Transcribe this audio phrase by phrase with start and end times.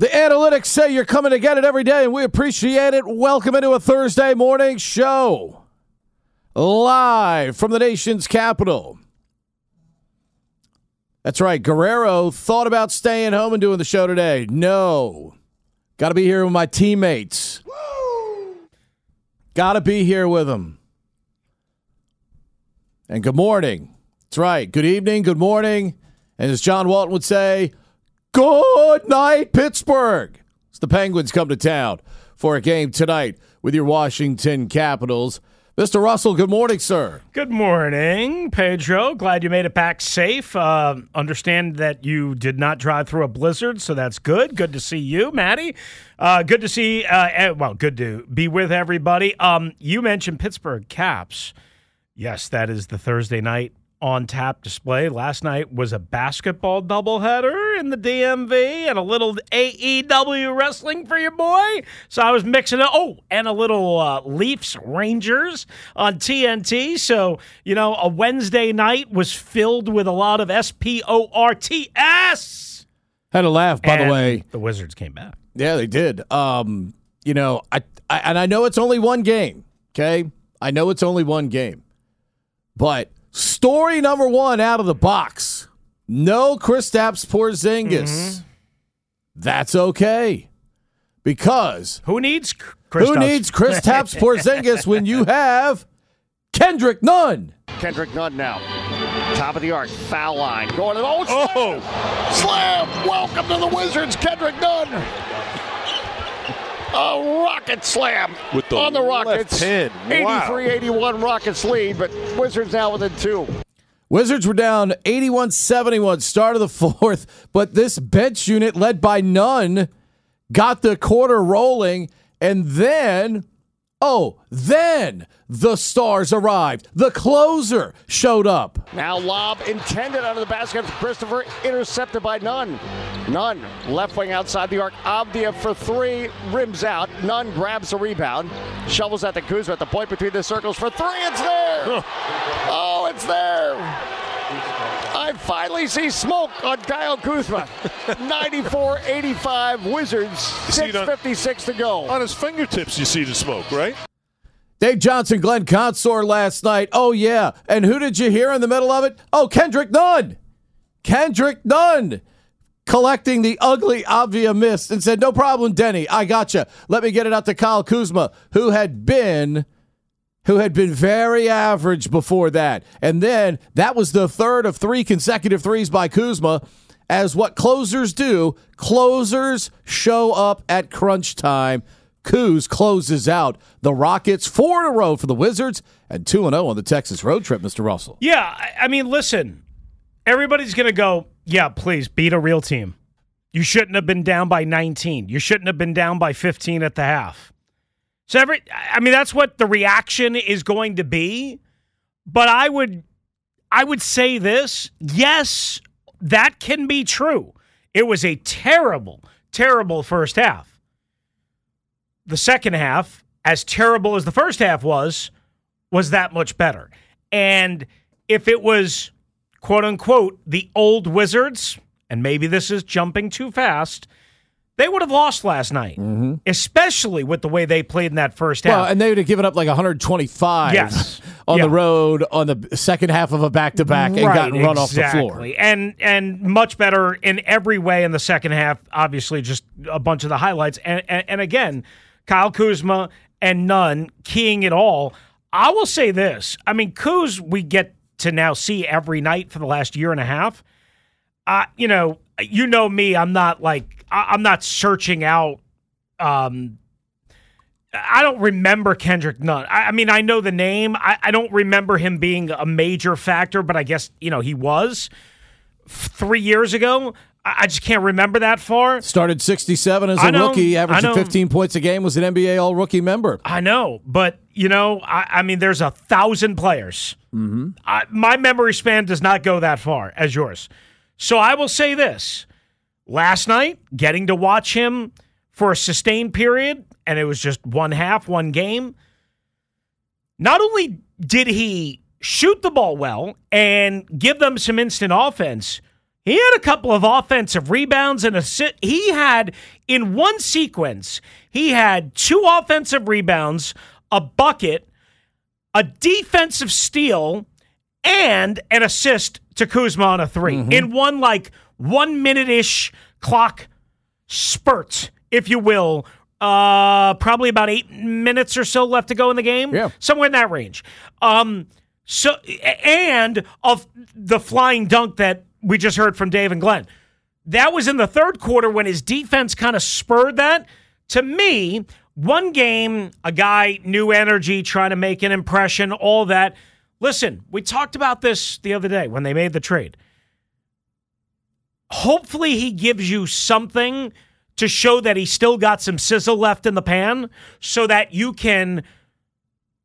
[0.00, 3.06] The analytics say you're coming to get it every day, and we appreciate it.
[3.06, 5.64] Welcome into a Thursday morning show.
[6.54, 8.98] Live from the nation's capital.
[11.22, 11.62] That's right.
[11.62, 14.46] Guerrero thought about staying home and doing the show today.
[14.48, 15.34] No.
[15.98, 17.62] Got to be here with my teammates.
[19.52, 20.78] Got to be here with them.
[23.06, 23.94] And good morning.
[24.22, 24.72] That's right.
[24.72, 25.98] Good evening, good morning.
[26.38, 27.72] And as John Walton would say,
[28.32, 30.40] good night, Pittsburgh.
[30.72, 32.00] As the Penguins come to town
[32.36, 35.40] for a game tonight with your Washington Capitals.
[35.76, 36.02] Mr.
[36.02, 37.22] Russell, good morning, sir.
[37.32, 39.14] Good morning, Pedro.
[39.14, 40.54] Glad you made it back safe.
[40.54, 44.56] Uh, understand that you did not drive through a blizzard, so that's good.
[44.56, 45.74] Good to see you, Maddie.
[46.18, 49.38] Uh, good to see, uh, well, good to be with everybody.
[49.38, 51.54] Um, you mentioned Pittsburgh Caps.
[52.14, 55.08] Yes, that is the Thursday night on tap display.
[55.08, 58.52] Last night was a basketball doubleheader in the DMV
[58.88, 61.82] and a little AEW wrestling for your boy.
[62.08, 62.86] So I was mixing it.
[62.90, 66.98] Oh, and a little uh, Leafs Rangers on TNT.
[66.98, 71.28] So, you know, a Wednesday night was filled with a lot of S P O
[71.32, 72.86] R T S.
[73.32, 74.44] Had a laugh, by And the way.
[74.50, 75.34] The Wizards came back.
[75.54, 76.22] Yeah, they did.
[76.32, 76.94] Um,
[77.24, 79.64] you know, I, I and I know it's only one game.
[79.94, 81.82] Okay, I know it's only one game,
[82.76, 85.68] but story number one out of the box:
[86.08, 88.10] no Kristaps Porzingis.
[88.10, 88.44] Mm-hmm.
[89.36, 90.50] That's okay
[91.22, 93.18] because Who needs who Kristaps?
[93.20, 95.86] needs Kristaps Porzingis when you have
[96.52, 97.54] Kendrick Nunn?
[97.78, 98.58] Kendrick Nunn now.
[99.36, 100.68] Top of the arc, foul line.
[100.76, 101.80] Going to the oh, oh.
[102.32, 102.86] slam.
[102.86, 103.08] slam.
[103.08, 104.88] Welcome to the Wizards, Kendrick Nunn.
[106.92, 109.60] A rocket slam With the on the Rockets.
[109.60, 109.92] hand.
[110.24, 110.48] Wow.
[110.50, 113.46] 83-81 Rockets lead, but Wizards now within two.
[114.08, 116.68] Wizards were down 81 71, start of the
[116.98, 119.88] fourth, but this bench unit led by Nunn
[120.50, 123.44] got the quarter rolling, and then,
[124.00, 126.88] oh, then the stars arrived.
[126.94, 128.88] The closer showed up.
[128.94, 132.78] Now lob intended under the basket for Christopher, intercepted by Nunn.
[133.28, 134.92] Nunn, left wing outside the arc.
[135.04, 137.08] Avdija for three, rims out.
[137.22, 138.50] Nunn grabs the rebound,
[138.88, 141.06] shovels at the Kuzma at the point between the circles for three.
[141.26, 142.04] It's there.
[142.72, 144.19] Oh, it's there.
[144.52, 147.66] I finally see smoke on Kyle Kuzma.
[148.06, 150.38] 94-85 Wizards.
[150.40, 152.08] see it on- 6.56 to go.
[152.08, 153.94] On his fingertips, you see the smoke, right?
[154.80, 156.88] Dave Johnson, Glenn Consor last night.
[156.92, 157.50] Oh, yeah.
[157.68, 159.18] And who did you hear in the middle of it?
[159.32, 160.36] Oh, Kendrick Nunn.
[161.02, 162.22] Kendrick Nunn
[162.86, 166.06] collecting the ugly Avdija miss and said, No problem, Deni.
[166.10, 166.66] I gotcha.
[166.88, 169.66] Let me get it out to Kyle Kuzma, who had been
[170.50, 172.82] who had been very average before that.
[173.00, 176.62] And then that was the third of three consecutive threes by Kuzma.
[177.08, 181.84] As what closers do, closers show up at crunch time.
[182.24, 186.66] Kuz closes out the Rockets four in a row for the Wizards and 2 0
[186.66, 187.84] on the Texas road trip, Mr.
[187.84, 188.18] Russell.
[188.20, 189.62] Yeah, I- mean, listen,
[190.26, 192.96] everybody's going to go, yeah, please beat a real team.
[193.52, 195.28] You shouldn't have been down by 19.
[195.28, 197.52] You shouldn't have been down by 15 at the half.
[198.30, 201.58] So every I mean that's what the reaction is going to be.
[202.24, 203.02] But I would
[203.72, 205.80] I would say this, yes,
[206.20, 207.54] that can be true.
[207.92, 210.78] It was a terrible, terrible first half.
[212.24, 215.32] The second half, as terrible as the first half was,
[215.90, 216.88] was that much better.
[217.32, 217.84] And
[218.28, 219.10] if it was
[219.60, 224.06] quote unquote the old Wizards, and maybe this is jumping too fast,
[224.80, 225.98] they would have lost last night,
[226.46, 228.72] especially with the way they played in that first half.
[228.72, 231.20] Well, and they would have given up like 125 Yes.
[231.46, 231.64] on Yeah.
[231.64, 234.90] the road on the second half of a back to back and gotten run off
[234.90, 235.44] the floor.
[235.44, 235.56] exactly.
[235.56, 238.78] And and much better in every way in the second half.
[238.92, 240.78] Obviously, just a bunch of the highlights.
[240.84, 241.84] And and, and again,
[242.26, 243.08] Kyle Kuzma
[243.42, 245.12] and Nunn keying it all.
[245.52, 246.56] I will say this.
[246.66, 250.20] I mean, Kuz we get to now see every night for the last year and
[250.20, 250.62] a half.
[251.46, 253.16] Uh, you know, you know me.
[253.16, 255.60] I'm not like I- I'm not searching out.
[256.18, 256.78] Um,
[257.92, 259.66] I don't remember Kendrick Nunn.
[259.68, 260.94] I, I mean, I know the name.
[260.96, 264.54] I, I don't remember him being a major factor, but I guess you know he
[264.54, 265.10] was
[265.88, 267.14] three years ago.
[267.42, 269.00] I, just can't remember that far.
[269.00, 272.74] Started 67 as a know, rookie, averaging 15 points a game, was an NBA All
[272.76, 273.40] Rookie member.
[273.44, 277.16] I know, but you know, I, I mean, there's a thousand players.
[277.34, 277.70] Mm-hmm.
[277.84, 280.68] I, my memory span does not go that far as yours.
[281.16, 282.44] So I will say this:
[283.10, 285.12] last night, getting to watch him
[285.50, 288.94] for a sustained period, and it was just one half, one game.
[290.38, 295.82] Not only did he shoot the ball well and give them some instant offense,
[296.24, 298.74] he had a couple of offensive rebounds and assist.
[298.80, 299.54] He had
[299.88, 301.20] in one sequence,
[301.50, 303.74] he had two offensive rebounds,
[304.12, 304.88] a bucket,
[305.74, 307.46] a defensive steal,
[308.04, 310.72] and an assist to Kuzma on a 3 mm-hmm.
[310.72, 313.66] in one like one minute ish clock
[314.26, 316.06] spurt, if you will.
[316.40, 319.74] Uh, probably about eight minutes or so left to go in the game.
[319.74, 319.90] Yeah.
[319.98, 320.82] somewhere in that range.
[321.20, 321.66] Um,
[322.04, 322.34] so
[322.84, 326.86] and of the flying dunk that we just heard from Dave and Glenn,
[327.46, 330.66] that was in the third quarter when his defense kind of spurred that.
[331.08, 331.84] To me,
[332.14, 336.56] one game, a guy, new energy, trying to make an impression, all that.
[337.00, 339.96] Listen, we talked about this the other day when they made the trade.
[341.90, 344.12] Hopefully, he gives you something
[344.56, 348.32] to show that he still got some sizzle left in the pan so that you
[348.32, 348.84] can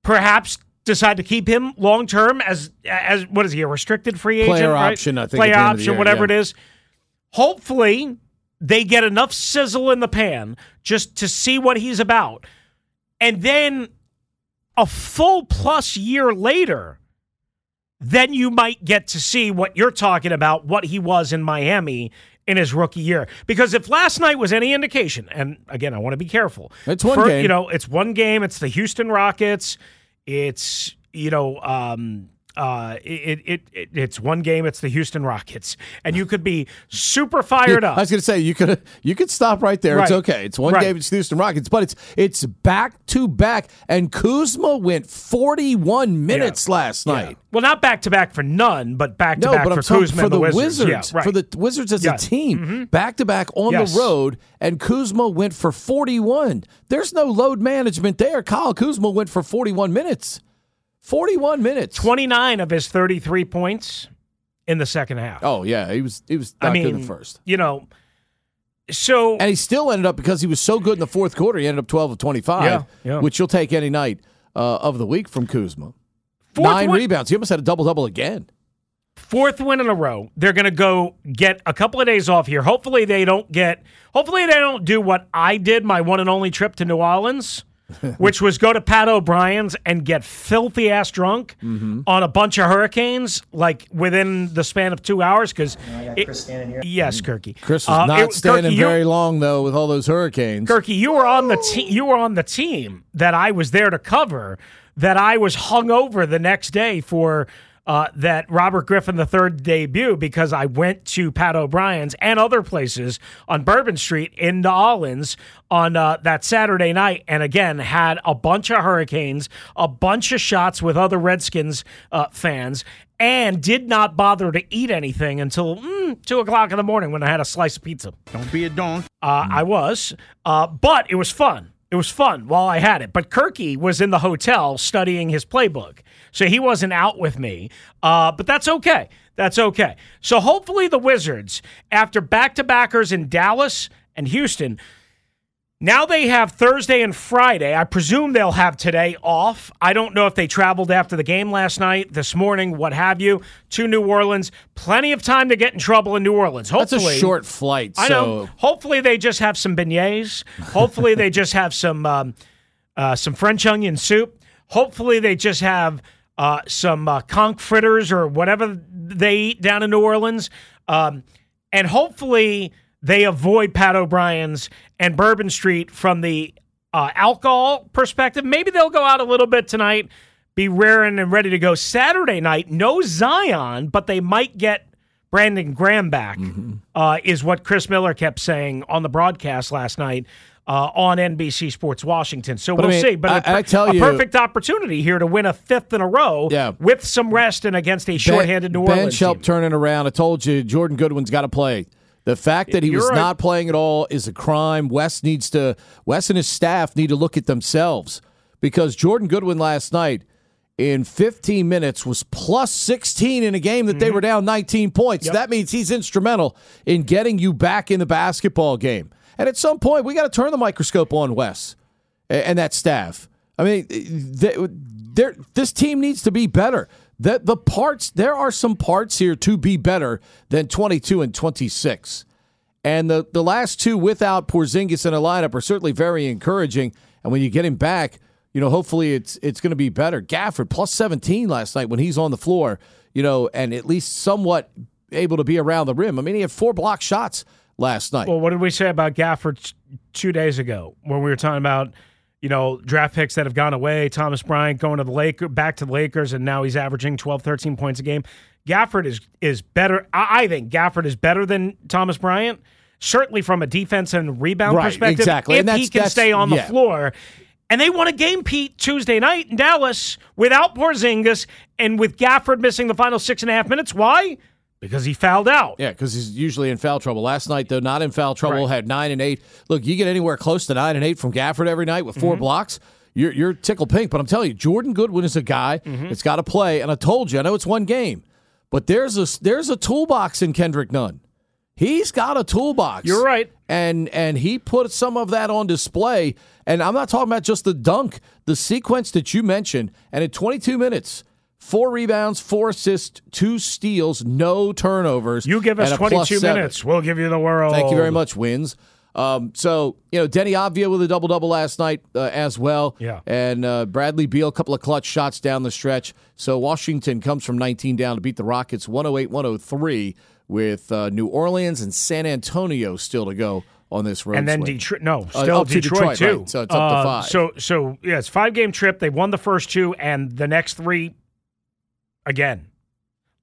[0.04, 4.42] perhaps decide to keep him long term as as what is he a restricted free
[4.42, 4.92] agent Player right?
[4.92, 6.38] option, I think, player at the end of the option year, whatever yeah.
[6.38, 6.54] it is
[7.34, 8.18] hopefully
[8.62, 12.46] they get enough sizzle in the pan just to see what he's about
[13.20, 13.90] and then
[14.78, 17.00] a full plus year later
[18.00, 22.12] then you might get to see what you're talking about what he was in Miami
[22.48, 26.14] in his rookie year because if last night was any indication and again I want
[26.14, 27.42] to be careful It's one For- game.
[27.42, 29.78] you know it's one game it's the Houston Rockets
[30.28, 34.66] it's you know um uh, it, it, it it's one game.
[34.66, 37.98] It's the Houston Rockets, and you could be super fired up.
[37.98, 40.00] I was going to say you could you could stop right there.
[40.00, 40.46] It's okay.
[40.46, 40.82] It's one Right.
[40.84, 40.98] game.
[40.98, 43.70] It's Houston Rockets, but it's it's back to back.
[43.88, 47.38] And Kuzma went 41 minutes last night.
[47.52, 50.32] Well, not back to back for Nunn, but back to back for Kuzma for and
[50.32, 50.56] the, the Wizards.
[50.80, 51.12] Wizards.
[51.12, 51.24] Yeah, right.
[51.24, 52.26] For the Wizards as Yes.
[52.26, 53.94] a team, back to back on Yes.
[53.94, 56.64] the road, and Kuzma went for 41.
[56.90, 58.44] There's no load management there.
[58.44, 60.42] Kyle Kuzma went for 41 minutes.
[61.06, 61.96] 41 minutes.
[61.98, 64.08] 29 of his 33 points
[64.68, 65.44] in the second half.
[65.44, 67.40] Oh yeah, he was he was not I mean, good in the first.
[67.46, 67.88] you know,
[68.90, 71.60] so And he still ended up because he was so good in the fourth quarter.
[71.60, 73.20] He ended up 12 of 25, Yeah, yeah.
[73.20, 74.20] which you'll take any night
[74.56, 75.94] uh, of the week from Kuzma.
[76.54, 77.30] Fourth Nine win- rebounds.
[77.30, 78.50] He almost had a double double again.
[79.16, 80.30] fourth win in a row.
[80.38, 82.62] They're going to go get a couple of days off here.
[82.64, 86.50] Hopefully they don't get hopefully they don't do what I did my one and only
[86.52, 87.64] trip to New Orleans,
[88.18, 92.02] which was go to Pat O'Brien's and get filthy ass drunk Mm-hmm.
[92.08, 95.78] on a bunch of hurricanes like within the span of 2 hours cuz
[96.84, 97.60] Yes, Kirky.
[97.62, 100.70] Chris was Uh, not it- standing Kirky, very long though with all those hurricanes.
[100.70, 101.88] Kirky, you were on the team.
[101.90, 104.58] You were on the team that I was there to cover.
[104.98, 107.48] That I was hung over the next day for
[107.88, 113.20] uh, that Robert Griffin III debut because I went to Pat O'Brien's and other places
[113.48, 115.38] on Bourbon Street in New Orleans
[115.70, 120.42] on uh, that Saturday night, and again had a bunch of hurricanes, a bunch of
[120.42, 122.84] shots with other Redskins uh, fans.
[123.18, 127.24] And did not bother to eat anything until mm, two o'clock in the morning when
[127.24, 128.14] I had a slice of pizza.
[128.34, 129.06] Don't be a donk.
[129.22, 130.14] Uh, I was,
[130.44, 131.72] uh, but it was fun.
[131.96, 133.14] It was fun while I had it.
[133.14, 136.00] But Kirky was in the hotel studying his playbook,
[136.34, 137.70] so he wasn't out with me.
[138.04, 139.08] Uh, but that's okay.
[139.38, 139.96] That's okay.
[140.20, 141.62] So hopefully the Wizards,
[141.94, 144.78] after back-to-backers in Dallas and Houston,
[145.82, 147.76] now they have Thursday and Friday.
[147.76, 149.72] I presume they'll have today off.
[149.82, 153.20] I don't know if they traveled after the game last night, this morning, what have
[153.20, 153.42] you,
[153.72, 154.54] to New Orleans.
[154.76, 156.70] Plenty of time to get in trouble in New Orleans.
[156.70, 157.94] That's Hopefully, a short flight.
[157.98, 158.50] I know.
[158.56, 160.46] Hopefully, they just have some beignets.
[160.62, 162.36] Hopefully, they just have some um,
[162.96, 164.42] uh, some French onion soup.
[164.68, 166.02] Hopefully, they just have
[166.38, 170.50] uh, some uh, conch fritters or whatever they eat down in New Orleans.
[170.88, 171.24] Um,
[171.74, 172.72] and hopefully,
[173.06, 174.70] they avoid Pat O'Brien's
[175.00, 176.54] and Bourbon Street from the
[176.94, 178.44] uh, alcohol perspective.
[178.46, 180.10] Maybe they'll go out a little bit tonight.
[180.56, 182.72] be raring and ready to go Saturday night.
[182.72, 184.88] No Zion, but they might get
[185.30, 186.40] Brandon Graham back,
[186.96, 190.26] uh, is what Chris Miller kept saying on the broadcast last night.
[190.68, 193.16] Uh, on NBC Sports Washington, so But we'll mean, see.
[193.16, 196.02] But I- a I tell a you- perfect opportunity here to win a fifth in
[196.02, 196.72] a row, Yeah.
[196.80, 199.44] with some rest and against a shorthanded New bench Orleans help team.
[199.44, 200.08] turning around.
[200.08, 201.86] I told you, Jordan Goodwin's got to play.
[202.26, 203.16] The fact that he You're was right.
[203.16, 204.88] not playing at all is a crime.
[204.90, 205.76] Wes needs to.
[206.06, 208.22] Wes and his staff need to look at themselves
[208.62, 210.24] because Jordan Goodwin last night
[210.78, 214.16] in 15 minutes was plus 16 in a game that they Mm-hmm.
[214.16, 215.30] were down 19 points.
[215.30, 219.12] That means he's instrumental in getting you back in the basketball game.
[219.38, 221.76] And at some point, we got to turn the microscope on Wes
[222.30, 223.30] and that staff.
[223.58, 224.58] I mean, they,
[225.54, 226.90] this team needs to be better.
[227.20, 230.20] The, the parts, there are some parts here to be better
[230.50, 232.26] than 22 and 26.
[232.84, 236.94] And the, the last two without Porzingis in a lineup are certainly very encouraging.
[237.24, 238.20] And when you get him back,
[238.54, 240.22] you know, hopefully it's it's going to be better.
[240.22, 242.80] Gafford plus 17 last night when he's on the floor,
[243.14, 244.72] you know, and at least somewhat
[245.12, 246.20] able to be around the rim.
[246.20, 247.44] I mean, he had four block shots
[247.78, 248.28] last night.
[248.28, 249.74] Well, what did we say about Gafford
[250.14, 251.94] two days ago when we were talking about,
[252.46, 254.08] you know, draft picks that have gone away?
[254.08, 257.42] Thomas Bryant going to the Lakers, back to the Lakers, and now he's averaging 12,
[257.42, 258.22] 13 points a game.
[258.68, 260.08] Gafford is is better.
[260.14, 262.62] I, think Gafford is better than Thomas Bryant,
[263.00, 265.22] certainly from a defense and rebound Right, perspective.
[265.22, 265.56] exactly.
[265.56, 266.68] If And that's- he can stay on the yeah.
[266.68, 267.14] floor.
[267.72, 271.48] And they won a game, Pete, Tuesday night in Dallas without Porzingis
[271.80, 273.92] and with Gafford missing the final six and a half minutes.
[273.92, 274.38] Why?
[274.90, 275.76] Because he fouled out.
[275.80, 277.22] Yeah, because he's usually in foul trouble.
[277.22, 278.62] Last night, though, not in foul trouble.
[278.62, 278.70] Right.
[278.70, 279.42] Had nine and eight.
[279.70, 282.34] Look, you get anywhere close to nine and eight from Gafford every night with 4
[282.34, 282.40] Mm-hmm.
[282.40, 282.80] blocks.
[283.14, 284.12] You're, you're tickle pink.
[284.12, 286.10] But I'm telling you, Jordan Goodwin is a guy Mm-hmm.
[286.10, 286.82] that's got to play.
[286.82, 288.24] And I told you, I know it's one game,
[288.72, 291.22] but there's a there's a toolbox in Kendrick Nunn.
[291.78, 293.06] He's got a toolbox.
[293.06, 293.52] You're right.
[293.68, 296.36] And and he put some of that on display.
[296.66, 299.92] And I'm not talking about just the dunk, the sequence that you mentioned.
[300.12, 301.24] And in 22 minutes,
[301.66, 305.46] four rebounds, four assists, two steals, no turnovers.
[305.46, 307.74] You give us plus 22 minutes, we'll give you the world.
[307.74, 308.76] Thank you very much, Wins.
[309.16, 312.98] Um, so you know, Deni Avdija with a double double last night uh, as well.
[313.00, 313.22] Yeah.
[313.26, 316.14] and uh, Bradley Beal, a couple of clutch shots down the stretch.
[316.36, 320.16] So Washington comes from 19 down to beat the Rockets 108-103
[320.48, 324.38] with uh, New Orleans and San Antonio still to go on this road.
[324.38, 324.74] and then swing.
[324.78, 325.02] Detroit.
[325.02, 326.40] No, Uh, still Detroit, Detroit, too.
[326.40, 326.50] right.
[326.50, 327.26] So it's up to Uh, five.
[327.30, 329.00] So so yeah, it's five game trip.
[329.00, 331.14] They won the first two, and the next three
[332.26, 332.68] again.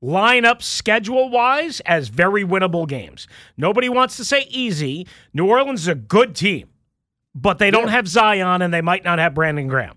[0.04, 3.28] Line up schedule wise as very winnable games.
[3.56, 5.06] Nobody wants to say easy.
[5.32, 6.70] New Orleans is a good team,
[7.36, 9.96] but they don't have Zion and they might not have Brandon Graham.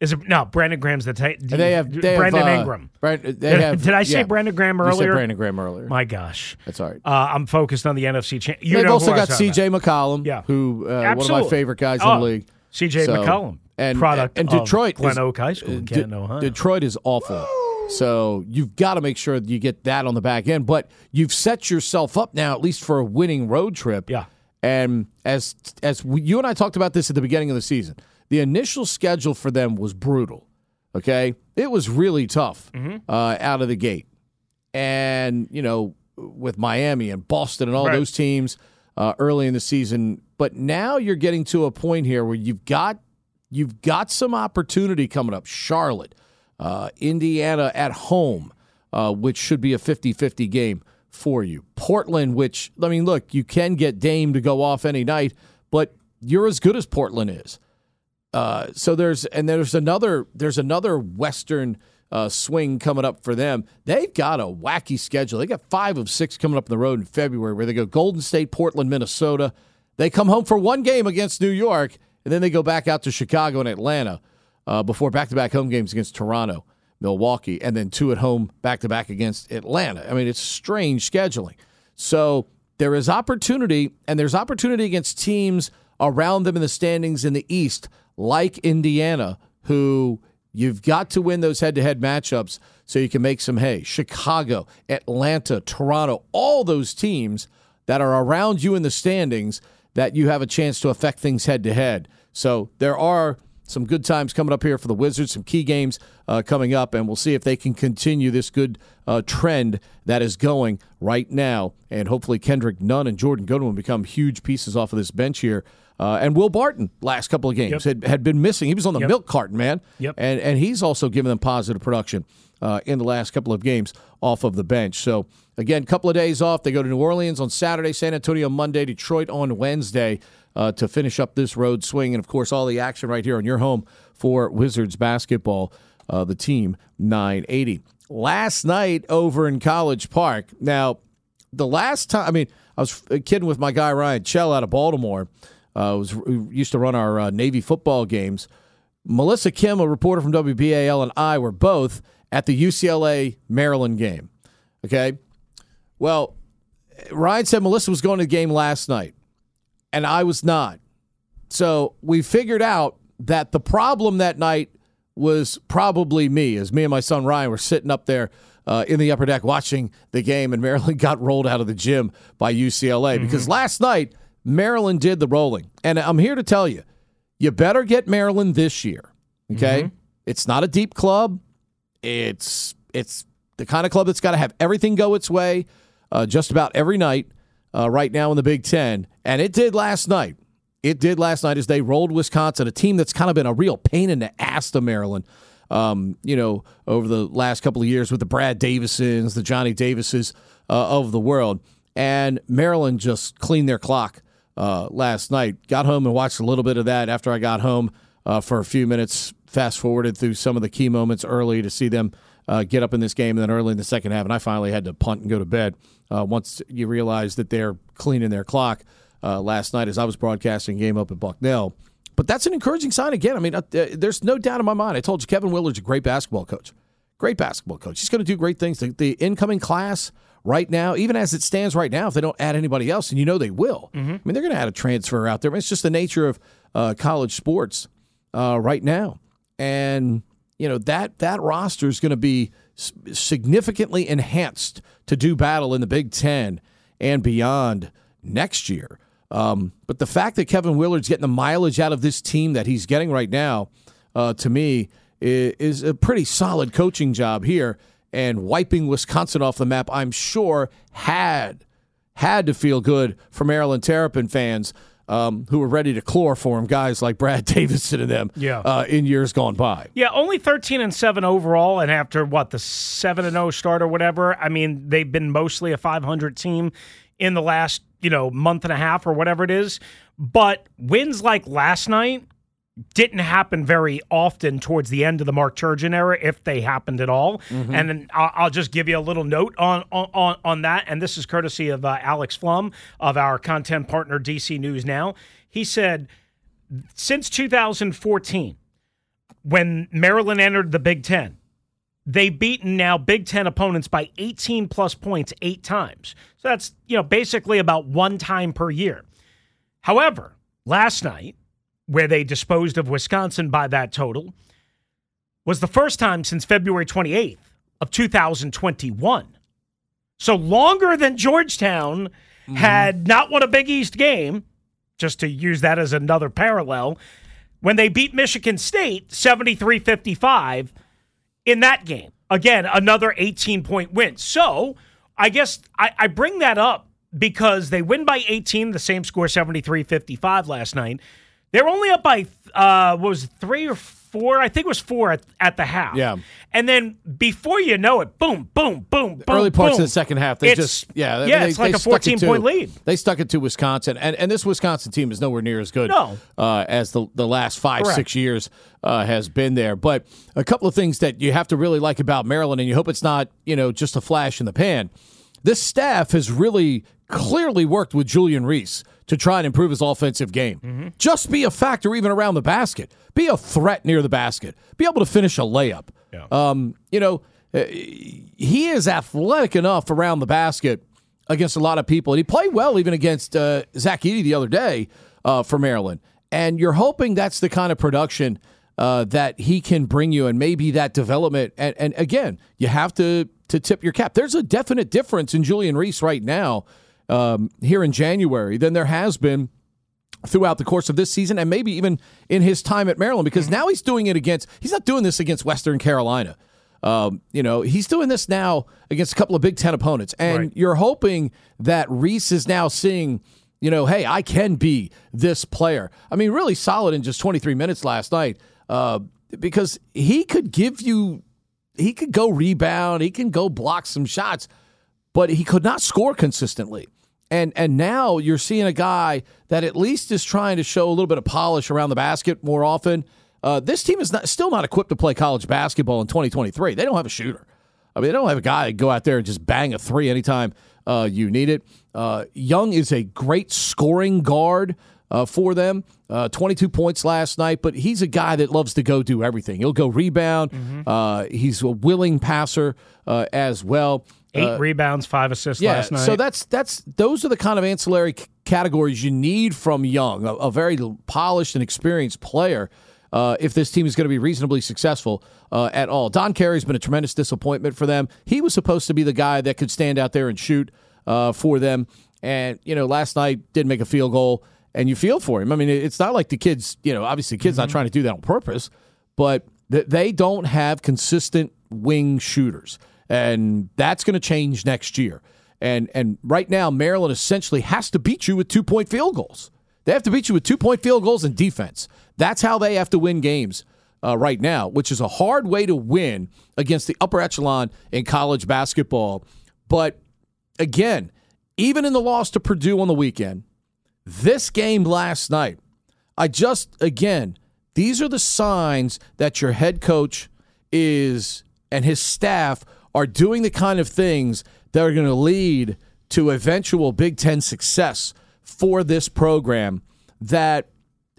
[0.00, 1.10] Is it no Brandon Graham's the
[1.40, 2.90] And they have they Brandon have, uh, Ingram.
[3.00, 4.24] Brand- they Did, have, did I say yeah.
[4.24, 5.12] Brandon Graham You said earlier?
[5.12, 5.86] Brandon Graham earlier.
[5.86, 7.00] My gosh, That's all right.
[7.04, 8.40] uh, I'm focused on the NFC.
[8.40, 9.38] Cha- you They've also who I was got.
[9.38, 9.68] C.J.
[9.70, 10.42] McCollum, Yeah.
[10.42, 12.46] who uh, one of my favorite guys in Oh, the league.
[12.72, 13.04] C.J.
[13.04, 16.40] So- McCollum, and product and of Detroit Glen Oak High School in uh, Canton, Ohio.
[16.40, 17.46] Detroit is awful.
[17.88, 20.66] So you've got to make sure that you get that on the back end.
[20.66, 24.08] But you've set yourself up now, at least for a winning road trip.
[24.10, 24.24] Yeah.
[24.62, 27.62] And as as we, you and I talked about this at the beginning of the
[27.62, 27.96] season,
[28.30, 30.46] the initial schedule for them was brutal.
[30.96, 32.98] Okay, it was really tough Mm-hmm.
[33.08, 34.06] uh, out of the gate,
[34.72, 37.96] and you know with Miami and Boston and all Right.
[37.96, 38.56] those teams
[38.96, 40.22] uh, early in the season.
[40.38, 42.98] But now you're getting to a point here where you've got
[43.50, 45.44] you've got some opportunity coming up.
[45.46, 46.14] Charlotte,
[46.58, 48.52] uh, Indiana at home,
[48.92, 50.82] uh, which should be a 50-50 game
[51.14, 51.64] for you.
[51.76, 55.32] Portland, which I mean, look, you can get Dame to go off any night,
[55.70, 57.58] but you're as good as Portland is.
[58.32, 61.78] Uh, so there's and there's another there's another Western
[62.10, 63.64] uh, swing coming up for them.
[63.84, 65.38] They've got a wacky schedule.
[65.38, 67.86] They got five of six coming up on the road in February, where they go
[67.86, 69.52] Golden State, Portland, Minnesota.
[69.96, 73.04] They come home for one game against New York, and then they go back out
[73.04, 74.20] to Chicago and Atlanta
[74.66, 76.64] uh, before back-to-back home games against Toronto,
[77.00, 80.08] Milwaukee, and then two at home back-to-back against Atlanta.
[80.10, 81.54] I mean, it's strange scheduling.
[81.96, 82.46] So
[82.78, 87.46] there is opportunity, and there's opportunity against teams around them in the standings in the
[87.48, 90.20] East, like Indiana, who
[90.52, 93.82] you've got to win those head to head matchups so you can make some hay.
[93.82, 97.48] Chicago, Atlanta, Toronto, all those teams
[97.86, 99.60] that are around you in the standings
[99.94, 102.08] that you have a chance to affect things head to head.
[102.32, 105.98] So there are some good times coming up here for the Wizards, some key games
[106.28, 110.20] uh, coming up, and we'll see if they can continue this good uh, trend that
[110.22, 111.72] is going right now.
[111.90, 115.64] And hopefully, Kendrick Nunn and Jordan Goodwin become huge pieces off of this bench here.
[115.98, 118.68] Uh, and Will Barton, last couple of games, had, had been missing.
[118.68, 119.08] He was on the Yep.
[119.08, 119.80] milk carton, man.
[119.98, 120.14] Yep.
[120.18, 122.24] And, and he's also given them positive production
[122.60, 124.96] uh, in the last couple of games off of the bench.
[124.96, 126.64] So, again, couple of days off.
[126.64, 130.18] They go to New Orleans on Saturday, San Antonio Monday, Detroit on Wednesday
[130.56, 132.14] uh, to finish up this road swing.
[132.14, 135.72] And, of course, all the action right here on your home for Wizards basketball.
[136.08, 137.80] uh, the team 980.
[138.10, 140.46] Last night over in College Park.
[140.60, 140.98] Now,
[141.52, 142.46] the last time, I mean,
[142.76, 145.28] I was kidding with my guy Ryan Chell out of Baltimore.
[145.76, 146.14] Uh, was
[146.50, 148.46] used to run our uh, Navy football games.
[149.04, 154.30] Melissa Kim, a reporter from WBAL, and I were both at the UCLA Maryland game.
[154.84, 155.18] Okay,
[155.98, 156.36] well,
[157.10, 159.13] Ryan said Melissa was going to the game last night,
[159.94, 160.80] and I was not.
[161.48, 164.70] So we figured out that the problem that night
[165.14, 168.30] was probably me, as me and my son Ryan were sitting up there
[168.66, 171.74] uh, in the upper deck watching the game, and Maryland got rolled out of the
[171.74, 175.70] gym by UCLA because last night Maryland did the rolling.
[175.84, 176.82] And I'm here to tell you,
[177.38, 179.12] you better get Maryland this year.
[179.52, 179.90] Okay,
[180.26, 181.38] it's not a deep club.
[182.02, 183.26] It's it's
[183.58, 185.66] the kind of club that's got to have everything go its way,
[186.10, 187.28] uh, just about every night.
[187.74, 190.36] Uh, right now in the Big Ten, and it did last night.
[190.84, 193.52] It did last night as they rolled Wisconsin, a team that's kind of been a
[193.52, 195.24] real pain in the ass to Maryland.
[195.70, 199.72] Um, you know, over the last couple of years with the Brad Davisons, the Johnny
[199.72, 200.34] Davises
[200.68, 201.60] uh, of the world,
[201.96, 204.22] and Maryland just cleaned their clock
[204.56, 205.66] uh, last night.
[205.66, 207.90] Got home and watched a little bit of that after I got home
[208.26, 209.32] uh, for a few minutes.
[209.46, 212.12] Fast forwarded through some of the key moments early to see them
[212.48, 214.38] uh, get up in this game, and then early in the second half, and I
[214.38, 215.76] finally had to punt and go to bed
[216.10, 218.84] uh, once you realize that they're cleaning their clock
[219.22, 221.74] uh, last night as I was broadcasting game up at Bucknell.
[222.16, 223.36] But that's an encouraging sign again.
[223.36, 224.96] I mean, uh, there's no doubt in my mind.
[224.96, 226.72] I told you Kevin Willard's a great basketball coach.
[227.18, 228.00] Great basketball coach.
[228.00, 228.78] He's going to do great things.
[228.78, 230.12] The, the incoming class
[230.44, 233.18] right now, even as it stands right now, if they don't add anybody else, and
[233.18, 235.50] you know they will, I mean, they're going to add a transfer out there.
[235.50, 236.38] I mean, it's just the nature of
[236.74, 237.88] uh, college sports
[238.34, 239.18] uh, right now.
[239.58, 240.22] And,
[240.58, 245.80] you know, that, that roster is going to be significantly enhanced to do battle in
[245.80, 246.60] the Big Ten
[247.00, 247.90] and beyond
[248.22, 248.98] next year.
[249.30, 252.66] Um, but the fact that Kevin Willard's getting the mileage out of this team that
[252.66, 253.68] he's getting right now,
[254.14, 254.88] uh, to me,
[255.20, 257.78] is, is a pretty solid coaching job here.
[258.12, 261.64] And wiping Wisconsin off the map, I'm sure, had
[262.16, 264.72] had to feel good for Maryland Terrapin fans
[265.08, 268.60] um, who were ready to chloroform guys like Brad Davison and them Yeah.
[268.60, 269.88] uh, in years gone by.
[269.94, 273.88] Yeah, only 13 and 7 overall and after what the 7 and 0 start or
[273.88, 276.72] whatever, I mean, they've been mostly a 500 team
[277.18, 279.80] in the last, you know, month and a half or whatever it is.
[280.18, 282.24] But wins like last night
[282.94, 287.00] didn't happen very often towards the end of the Mark Turgeon era, if they happened
[287.00, 287.40] at all.
[287.72, 290.84] And then I'll, I'll just give you a little note on on on that.
[290.88, 295.14] And this is courtesy of uh, Alex Flum of our content partner DC News Now.
[295.48, 296.08] He said
[296.94, 298.56] since 2014,
[299.42, 301.38] when Maryland entered the Big Ten,
[302.04, 306.16] they've beaten now Big Ten opponents by 18 plus points eight times.
[306.38, 309.04] So that's you know basically about one time per year.
[309.82, 310.34] However,
[310.64, 311.36] last night,
[311.86, 314.32] where they disposed of Wisconsin by that total,
[315.44, 317.38] was the first time since February 28th
[317.80, 319.36] of 2021.
[320.18, 322.54] So longer than Georgetown mm-hmm.
[322.54, 324.44] had not won a Big East game,
[324.98, 326.98] just to use that as another parallel,
[327.60, 330.72] when they beat Michigan State 73 55
[331.44, 332.12] in that game.
[332.30, 334.16] Again, another 18 point win.
[334.16, 334.76] So
[335.16, 339.28] I guess I, I bring that up because they win by 18, the same score
[339.28, 341.00] 73 55 last night.
[341.54, 344.40] They're only up by, uh, what was it, three or four?
[344.40, 345.94] I think it was four at, at the half.
[345.94, 346.16] Yeah.
[346.52, 349.24] And then before you know it, boom, boom, boom, boom.
[349.28, 349.82] early parts boom.
[349.82, 351.82] of the second half, they It's- just yeah, yeah, they- it's like they a it
[351.82, 352.72] 14 to- point lead.
[352.84, 355.90] They stuck it to Wisconsin, and and this Wisconsin team is nowhere near as good
[355.90, 356.18] No.
[356.36, 357.94] uh, as the the last five Correct.
[357.96, 358.50] six years
[358.82, 359.76] uh, has been there.
[359.76, 362.74] But a couple of things that you have to really like about Maryland, and you
[362.74, 364.90] hope it's not you know just a flash in the pan.
[365.44, 370.32] This staff has really clearly worked with Julian Reese to try and improve his offensive
[370.32, 370.60] game.
[370.60, 370.88] Mm-hmm.
[370.98, 372.94] Just be a factor even around the basket.
[373.14, 374.56] Be a threat near the basket.
[374.76, 375.88] Be able to finish a layup.
[376.30, 380.84] Um, you know, uh, he is athletic enough around the basket
[381.28, 382.12] against a lot of people.
[382.12, 384.88] And he played well even against uh, Zach Edey the other day
[385.24, 386.00] uh, for Maryland.
[386.32, 388.38] And you're hoping that's the kind of production
[388.76, 391.54] uh, that he can bring you and maybe that development.
[391.56, 394.14] And, and again, you have to, to tip your cap.
[394.14, 396.64] There's a definite difference in Julian Reese right now
[397.08, 399.48] um, here in January than there has been
[400.26, 403.50] throughout the course of this season and maybe even in his time at Maryland because
[403.50, 406.36] now he's doing it against he's not doing this against Western Carolina.
[406.82, 410.14] Um, you know, he's doing this now against a couple of Big Ten opponents.
[410.18, 410.52] And Right.
[410.54, 413.20] you're hoping that Reese is now seeing,
[413.62, 415.90] you know, hey, I can be this player.
[416.10, 418.36] I mean, really solid in just 23 minutes last night
[418.68, 418.98] uh,
[419.40, 421.22] because he could give you,
[421.76, 424.46] he could go rebound, he can go block some shots,
[425.14, 426.86] but he could not score consistently.
[427.30, 430.90] And and now you're seeing a guy that at least is trying to show a
[430.90, 433.04] little bit of polish around the basket more often.
[433.42, 436.74] Uh, this team is not, still not equipped to play college basketball in 2023.
[436.74, 437.46] They don't have a shooter.
[437.96, 439.78] I mean, they don't have a guy to go out there and just bang a
[439.78, 440.52] three anytime
[440.86, 441.62] uh, you need it.
[441.94, 444.76] Uh, Young is a great scoring guard
[445.10, 445.84] uh, for them.
[446.10, 449.58] Uh, 22 points last night, but he's a guy that loves to go do everything.
[449.58, 450.50] He'll go rebound.
[450.86, 454.04] Uh, he's a willing passer uh, as well.
[454.34, 456.00] Eight Uh, rebounds, five assists yeah, last night.
[456.04, 460.24] so that's that's those are the kind of ancillary c- categories you need from Young,
[460.26, 462.68] a, a very polished and experienced player.
[463.12, 466.64] Uh, if this team is going to be reasonably successful uh, at all, Don Carey's
[466.64, 468.08] been a tremendous disappointment for them.
[468.26, 470.72] He was supposed to be the guy that could stand out there and shoot
[471.06, 471.86] uh, for them,
[472.22, 474.42] and you know, last night didn't make a field goal,
[474.74, 475.52] and you feel for him.
[475.52, 478.02] I mean, it's not like the kids, you know, obviously, kid's not trying to do
[478.02, 478.68] that on purpose,
[479.14, 485.20] but th- they don't have consistent wing shooters, and that's going to change next year.
[485.60, 489.50] And and right now, Maryland essentially has to beat you with two point field goals.
[489.84, 491.88] They have to beat you with two point field goals and defense.
[492.16, 493.64] That's how they have to win games
[494.04, 498.04] uh, right now, which is a hard way to win against the upper echelon in
[498.04, 499.24] college basketball.
[499.68, 500.00] But
[500.58, 501.10] again,
[501.56, 503.44] even in the loss to Purdue on the weekend,
[504.04, 505.58] this game last night,
[506.16, 507.38] I just, again,
[507.74, 510.28] these are the signs that your head coach
[510.70, 515.76] is and his staff are doing the kind of things that are going to lead
[516.10, 519.82] to eventual Big Ten success for this program
[520.20, 520.68] that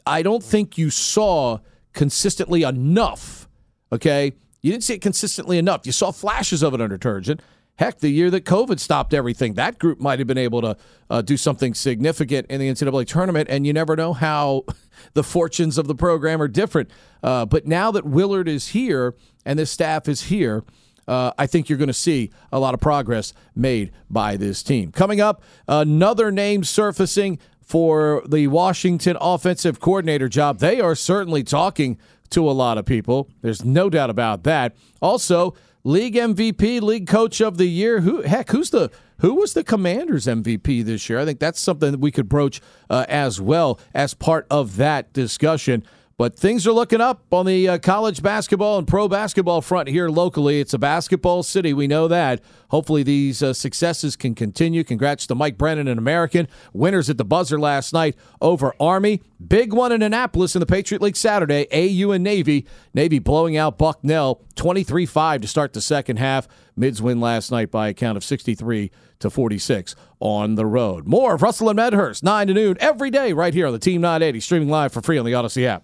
[0.05, 1.59] I don't think you saw
[1.93, 3.47] consistently enough.
[3.91, 4.33] Okay.
[4.61, 5.85] You didn't see it consistently enough.
[5.85, 7.39] You saw flashes of it under Turgeon.
[7.77, 10.77] Heck, the year that COVID stopped everything, that group might have been able to
[11.09, 14.63] uh, do something significant in the NCAA tournament, and you never know how
[15.13, 16.89] the fortunes of the program are different.
[17.21, 19.13] Uh, but now that Willard is here
[19.45, 20.63] and this staff is here,
[21.07, 24.91] uh, I think you're going to see a lot of progress made by this team.
[24.91, 30.59] Coming up, another name surfacing for the Washington offensive coordinator job.
[30.59, 31.97] They are certainly talking
[32.29, 33.29] to a lot of people.
[33.41, 34.75] There's no doubt about that.
[35.01, 38.01] Also, league MVP, league coach of the year.
[38.01, 38.49] Who heck?
[38.49, 41.19] Who's the who was the Commanders MVP this year?
[41.19, 45.13] I think that's something that we could broach uh, as well as part of that
[45.13, 45.83] discussion.
[46.17, 50.08] But things are looking up on the uh, college basketball and pro basketball front here
[50.08, 50.62] locally.
[50.62, 51.73] It's a basketball city.
[51.73, 52.41] We know that.
[52.69, 54.86] Hopefully, these uh, successes can continue.
[54.86, 56.47] Congrats to Mike Brennan and American.
[56.71, 59.23] Winners at the buzzer last night over Army.
[59.45, 61.67] Big one in Annapolis in the Patriot League Saturday.
[61.73, 62.65] AU and Navy.
[62.93, 66.47] Navy blowing out Bucknell 23 5 to start the second half.
[66.78, 71.08] Mids win last night by a count of 63 to 46 on the road.
[71.08, 73.99] More of Russell and Medhurst, 9 to noon every day right here on the Team
[73.99, 75.84] 980, streaming live for free on the Audacy app.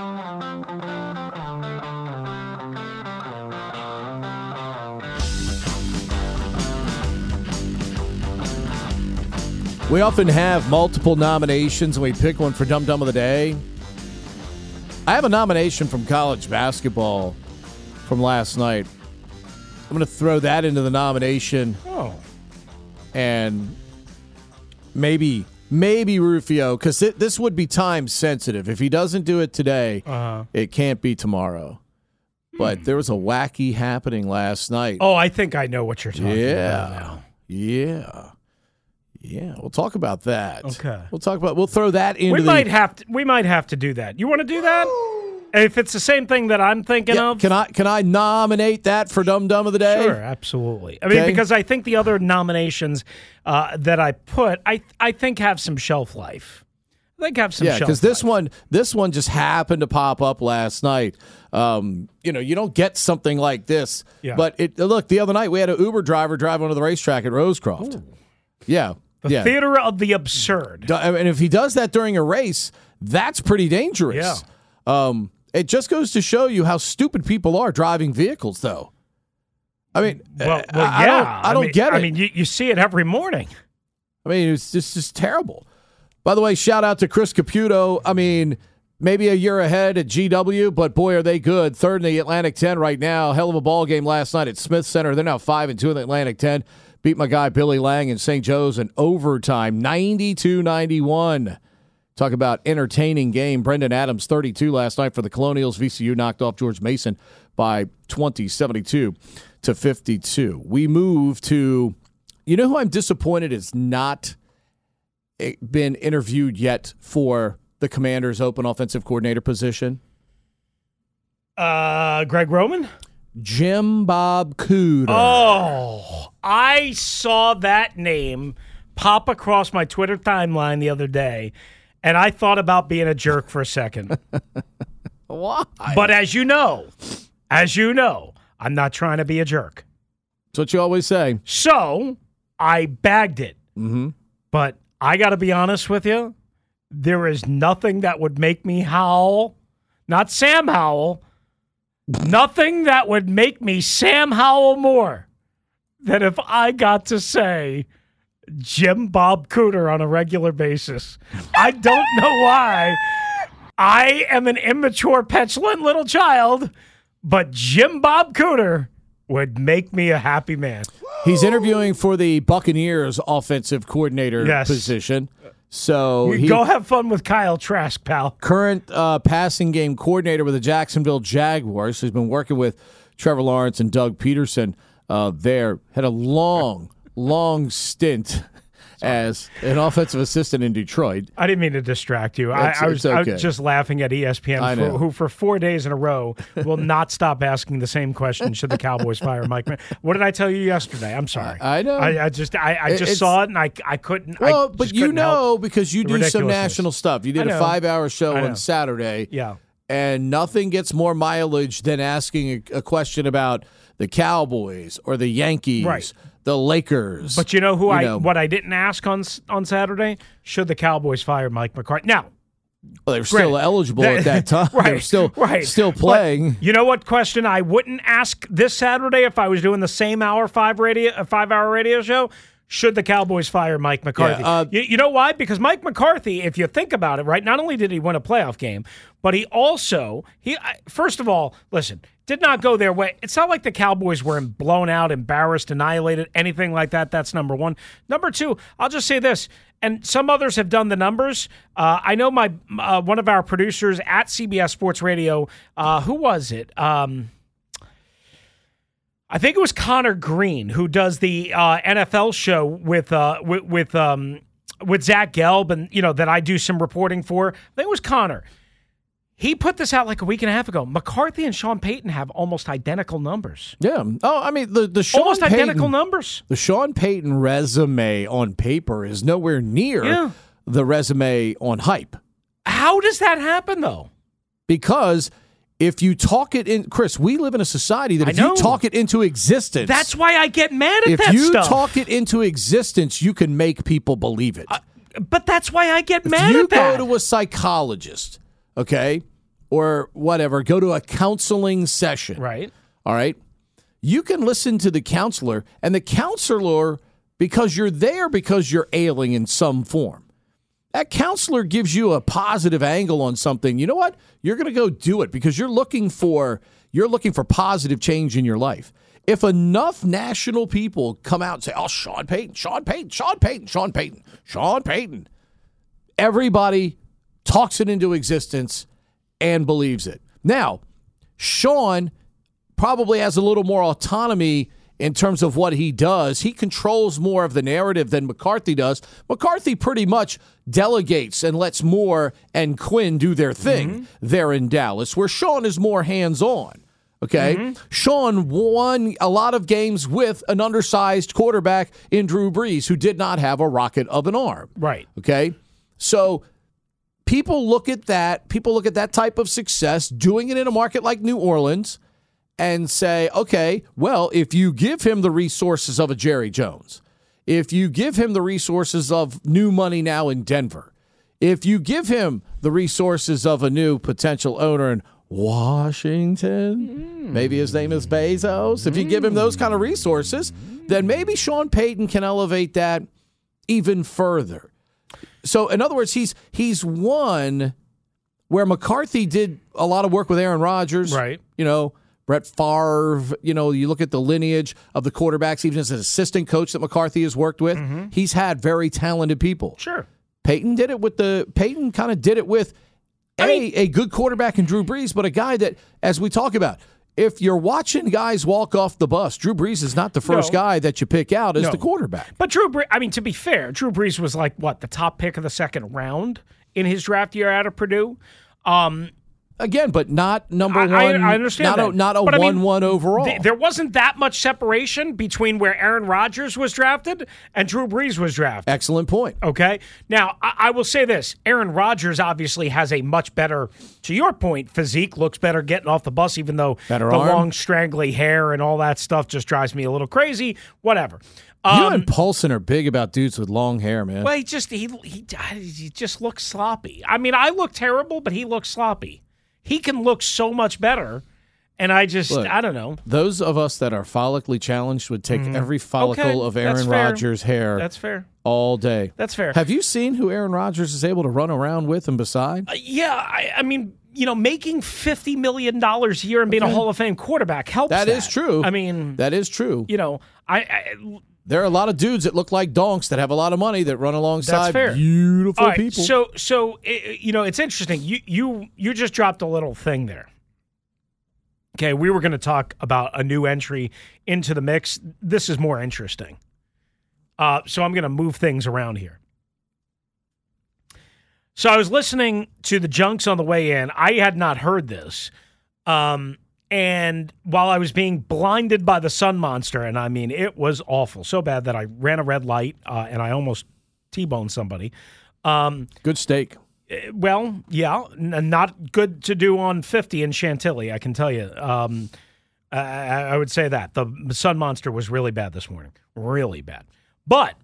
[9.91, 13.57] We often have multiple nominations and we pick one for Dum Dum of the Day.
[15.05, 17.35] I have a nomination from college basketball
[18.07, 18.87] from last night.
[19.89, 21.75] I'm going to throw that into the nomination.
[21.85, 22.15] Oh.
[23.13, 23.75] And
[24.95, 28.69] maybe, maybe Rufio, because this would be time sensitive.
[28.69, 30.45] If he doesn't do it today, Uh-huh.
[30.53, 31.81] it can't be tomorrow.
[32.57, 34.99] But there was a wacky happening last night.
[35.01, 36.97] Oh, I think I know what you're talking about yeah.
[36.97, 37.23] now.
[37.47, 38.29] Yeah.
[39.21, 39.53] Yeah.
[39.59, 40.65] We'll talk about that.
[40.65, 40.99] Okay.
[41.11, 42.45] We'll talk about, we'll throw that into We the.
[42.45, 43.05] might have to.
[43.07, 44.19] We might have to do that.
[44.19, 44.87] You want to do that?
[45.53, 48.85] If it's the same thing that I'm thinking Yeah, of, Can I can I nominate
[48.85, 50.01] that for Dum Dum of the Day?
[50.01, 50.97] Sure, absolutely.
[51.03, 51.29] I mean, Okay.
[51.29, 53.03] because I think the other nominations
[53.45, 56.63] uh, that I put, I I think have some shelf life.
[57.19, 60.39] I think have some yeah, because this one this one just happened to pop up
[60.41, 61.17] last night.
[61.51, 64.05] Um, you know, you don't get something like this.
[64.21, 64.35] Yeah.
[64.37, 67.25] But it look the other night we had an Uber driver drive onto the racetrack
[67.25, 68.01] at Rosecroft.
[68.67, 68.93] Yeah.
[69.21, 69.43] The yeah.
[69.43, 70.89] theater of the absurd.
[70.89, 74.43] And if he does that during a race, that's pretty dangerous.
[74.87, 75.07] Yeah.
[75.07, 78.91] Um, it just goes to show you how stupid people are driving vehicles, though.
[79.93, 81.05] I mean, Well, I- well I yeah.
[81.05, 81.97] don't, I don't mean, get it.
[81.97, 83.47] I mean, you, you see it every morning.
[84.25, 85.67] I mean, it's just just terrible.
[86.23, 87.99] By the way, shout out to Chris Caputo.
[88.05, 88.57] I mean,
[88.99, 91.75] maybe a year ahead at GW, but boy, are they good.
[91.75, 93.33] Third in the Atlantic 10 right now.
[93.33, 95.15] Hell of a ball game last night at Smith Center.
[95.15, 96.63] They're now 5 and 2 in the Atlantic 10.
[97.01, 98.45] Beat my guy Billy Lange in St.
[98.45, 101.57] Joe's in overtime, 92 91.
[102.15, 103.63] Talk about entertaining game.
[103.63, 105.79] Brendan Adams, 32 last night for the Colonials.
[105.79, 107.17] VCU knocked off George Mason
[107.55, 109.15] by 20, 72
[109.63, 110.61] to 52.
[110.63, 111.95] We move to,
[112.45, 114.35] you know who I'm disappointed is not
[115.39, 119.99] eh, been interviewed yet for the Commanders' open offensive coordinator position?
[121.57, 122.87] Uh, Greg Roman.
[123.39, 125.05] Jim Bob Cooter.
[125.09, 128.55] Oh, I saw that name
[128.95, 131.53] pop across my Twitter timeline the other day,
[132.03, 134.17] and I thought about being a jerk for a second.
[135.27, 135.63] Why?
[135.95, 136.87] But as you know,
[137.49, 139.85] as you know, I'm not trying to be a jerk.
[140.47, 141.39] That's what you always say.
[141.45, 142.17] So
[142.59, 143.55] I bagged it.
[143.77, 144.09] Mm-hmm.
[144.51, 146.35] But I got to be honest with you.
[146.89, 149.55] There is nothing that would make me howl.
[150.09, 151.23] Not Sam Howell.
[152.25, 155.27] Nothing that would make me Sam Howell more
[155.99, 157.85] than if I got to say
[158.57, 161.17] Jim Bob Cooter on a regular basis.
[161.55, 162.95] I don't know why.
[163.77, 166.69] I am an immature, petulant little child,
[167.23, 168.87] but Jim Bob Cooter
[169.27, 170.83] would make me a happy man.
[171.23, 174.67] He's interviewing for the Buccaneers offensive coordinator Yes.
[174.67, 175.29] position.
[175.73, 178.31] So he go have fun with Kyle Trask, pal.
[178.41, 182.01] current uh, passing game coordinator with the Jacksonville Jaguars.
[182.01, 182.77] He's been working with
[183.15, 184.75] Trevor Lawrence and Doug Pederson
[185.09, 185.79] uh, there.
[185.93, 188.43] Had a long, long stint
[189.03, 191.25] as an offensive assistant in Detroit.
[191.37, 192.51] I didn't mean to distract you.
[192.51, 195.85] I, I was, it's I was just laughing at ESPN, for, who for four days
[195.85, 196.35] in a row
[196.65, 199.67] will not stop asking the same question: Should the Cowboys fire Mike?
[199.67, 201.15] Mc- What did I tell you yesterday?
[201.15, 201.59] I'm sorry.
[201.61, 201.97] I know.
[201.97, 204.39] I, I just, I, I just it's- saw it and I, I couldn't.
[204.39, 207.25] Well, I but you know because you do some national stuff.
[207.25, 209.27] You did a five-hour show on Saturday.
[209.31, 209.55] Yeah.
[209.89, 213.65] and nothing gets more mileage than asking a, a question about
[213.97, 216.13] the Cowboys or the Yankees, Right.
[216.43, 217.35] The Lakers.
[217.35, 218.17] But you know who You I know.
[218.17, 220.17] what I didn't ask on on Saturday?
[220.43, 222.07] Should the Cowboys fire Mike McCarthy?
[222.07, 222.27] Now,
[223.05, 224.69] Well, they were still eligible that- at that time.
[224.73, 225.65] right, they were still right.
[225.65, 226.57] still But playing.
[226.61, 230.21] you know what question I wouldn't ask this Saturday if I was doing the same
[230.21, 232.29] hour five radio a five hour radio show?
[232.71, 234.43] Should the Cowboys fire Mike McCarthy?
[234.43, 235.33] Yeah, uh, you, you know why?
[235.33, 238.21] Because Mike McCarthy, if you think about it, right, not only did he win a
[238.21, 238.85] playoff game,
[239.21, 240.57] but he also he
[240.87, 243.17] first of all, listen, did not go their way.
[243.21, 247.11] It's not like the Cowboys were blown out, embarrassed, annihilated, anything like that.
[247.11, 247.75] That's number one.
[248.07, 249.49] Number two, I'll just say this,
[249.81, 251.49] and some others have done the numbers.
[251.75, 255.49] Uh, I know my uh, one of our producers at CBS Sports Radio.
[255.75, 256.71] Uh, who was it?
[256.79, 257.31] Um,
[259.33, 263.63] I think it was Connor Green who does the uh, NFL show with uh, with
[263.63, 264.41] with, um,
[264.85, 267.49] with Zach Gelb, and you know that I do some reporting for.
[267.53, 268.43] I think it was Connor.
[269.35, 270.85] He put this out like a week and a half ago.
[270.85, 273.75] McCarthy and Sean Payton have almost identical numbers.
[273.79, 274.03] Yeah.
[274.21, 276.43] Oh, I mean the the Sean almost Payton, identical numbers.
[276.47, 280.31] The Sean Payton resume on paper is nowhere near Yeah.
[280.67, 282.17] the resume on hype
[282.67, 284.11] How does that happen though?
[284.67, 285.31] because
[285.81, 288.83] if you talk it in, Chris, we live in a society that if you talk
[288.83, 291.19] it into existence, That's why I get mad at that stuff.
[291.19, 291.67] if that you stuff.
[291.67, 294.67] talk it into existence, you can make people believe it.
[294.69, 294.77] Uh,
[295.27, 296.97] but that's why I get if mad you at that.
[296.99, 298.39] go to a psychologist,
[298.77, 299.23] okay,
[299.71, 302.71] or whatever, go to a counseling session, right.
[303.03, 303.35] all right,
[304.01, 306.99] you can listen to the counselor, and the counselor
[307.39, 310.25] because you're there because you're ailing in some form.
[310.93, 313.79] That counselor gives you a positive angle on something.
[313.79, 314.15] You know what?
[314.41, 318.35] You're going to go do it because you're looking for you're looking for positive change
[318.35, 318.91] in your life.
[319.25, 323.67] If enough national people come out and say, "Oh, Sean Payton, Sean Payton, Sean Payton,
[323.67, 325.27] Sean Payton, Sean Payton,"
[326.17, 326.97] everybody
[327.45, 328.87] talks it into existence
[329.39, 330.21] and believes it.
[330.43, 330.81] Now,
[331.37, 332.11] Sean
[332.75, 334.69] probably has a little more autonomy
[335.01, 336.41] in terms of what he does.
[336.41, 339.01] He controls more of the narrative than McCarthy does.
[339.27, 340.37] McCarthy pretty much
[340.69, 344.03] delegates and lets Moore and Quinn do their thing mm-hmm.
[344.21, 346.83] there in Dallas, where Sean is more hands on.
[347.23, 347.55] Okay.
[347.55, 347.83] Mm-hmm.
[347.89, 353.17] Sean won a lot of games with an undersized quarterback in Drew Brees who did
[353.17, 354.69] not have a rocket of an arm.
[354.77, 355.07] Right.
[355.19, 355.53] Okay.
[355.97, 356.43] So
[357.25, 360.71] people look at that, people look at that type of success, doing it in a
[360.71, 361.99] market like New Orleans,
[362.61, 367.01] and say, okay, well, if you give him the resources of a Jerry Jones,
[367.47, 370.93] if you give him the resources of new money now in Denver,
[371.39, 377.31] if you give him the resources of a new potential owner in Washington, mm.
[377.31, 380.53] maybe his name is Bezos, if you give him those kind of resources,
[380.87, 383.01] then maybe Sean Payton can elevate that
[383.67, 384.69] even further.
[385.43, 387.73] So, in other words, he's he's won
[388.49, 391.41] where McCarthy did a lot of work with Aaron Rodgers, Right.
[391.57, 391.93] You know,
[392.31, 393.35] Brett Favre.
[393.41, 396.71] You know, you look at the lineage of the quarterbacks, even as an assistant coach
[396.71, 397.77] that McCarthy has worked with.
[398.13, 399.75] He's had very talented people.
[399.77, 400.07] Sure.
[400.45, 402.73] Payton did it with the Payton kind of did it with
[403.37, 406.79] a a good quarterback in Drew Brees, but a guy that, as we talk about,
[407.17, 410.59] if you're watching guys walk off the bus, Drew Brees is not the first No.
[410.59, 411.71] guy that you pick out as No.
[411.71, 412.33] the quarterback.
[412.37, 415.17] But Drew Brees, I mean, to be fair, Drew Brees was like what the top
[415.17, 416.39] pick of the second round
[416.75, 418.17] in his draft year out of Purdue.
[418.65, 419.09] Um,
[419.59, 421.23] Again, but not number I, one.
[421.23, 421.93] I understand not that.
[421.93, 423.25] a not a But I mean, one-one overall.
[423.25, 428.17] th- there wasn't that much separation between where Aaron Rodgers was drafted and Drew Brees
[428.17, 428.71] was drafted.
[428.73, 429.37] Excellent point.
[429.43, 429.79] Okay.
[430.09, 433.69] Now, I, I will say this Aaron Rodgers obviously has a much better,
[434.01, 437.27] to your point, physique, looks better getting off the bus, even though Better the arm.
[437.27, 440.57] long, strangly hair and all that stuff just drives me a little crazy.
[440.81, 441.19] Whatever.
[441.63, 444.23] you Um, and Paulsen are big about dudes with long hair, man.
[444.23, 447.03] well, he just he, he he just looks sloppy.
[447.07, 449.21] I mean, I look terrible, but he looks sloppy.
[449.63, 451.23] He can look so much better,
[451.79, 452.97] and I just Look, I don't know.
[453.05, 456.37] Those of us that are follically challenged would take every follicle Mm-hmm.
[456.39, 456.87] Okay, of Aaron.
[456.87, 458.25] Rodgers' hair That's fair.
[458.43, 459.11] all day.
[459.17, 459.53] That's fair.
[459.53, 462.69] Have you seen who Aaron Rodgers is able to run around with and beside?
[462.69, 466.63] Uh, yeah, I, I mean, you know, making fifty million dollars a year and being
[466.63, 467.91] a Hall of Fame quarterback helps.
[467.91, 468.63] That is true.
[468.63, 469.85] I mean, That is true.
[469.87, 470.95] you know, I, I
[471.51, 473.59] There are a lot of dudes that look like donks that have a lot of
[473.59, 474.93] money that run alongside fair.
[474.93, 475.75] beautiful right.
[475.75, 476.01] people.
[476.01, 478.01] So so you know, it's interesting.
[478.01, 480.29] You you you just dropped a little thing there.
[481.77, 483.91] Okay, we were going to talk about a new entry
[484.25, 484.97] into the mix.
[485.21, 486.37] This is more interesting.
[487.37, 489.19] Uh, so I'm going to move things around here.
[491.53, 493.91] So I was listening to the Junks on the way in.
[493.91, 495.31] I had not heard this.
[495.85, 496.37] Um,
[496.71, 500.81] and while I was being blinded by the sun monster, and I mean, it was
[500.87, 501.23] awful.
[501.23, 503.65] So bad that I ran a red light uh, and I almost
[504.11, 504.91] T boned somebody.
[505.43, 506.55] Um, Good steak.
[506.89, 511.31] eh, well, yeah, n- not good to do on 50 in Chantilly, I can tell
[511.31, 511.51] you.
[511.57, 512.09] Um,
[512.71, 512.79] I
[513.33, 513.93] I would say that.
[513.93, 515.91] The sun monster was really bad this morning.
[516.15, 516.85] Really bad.
[517.27, 517.55] But,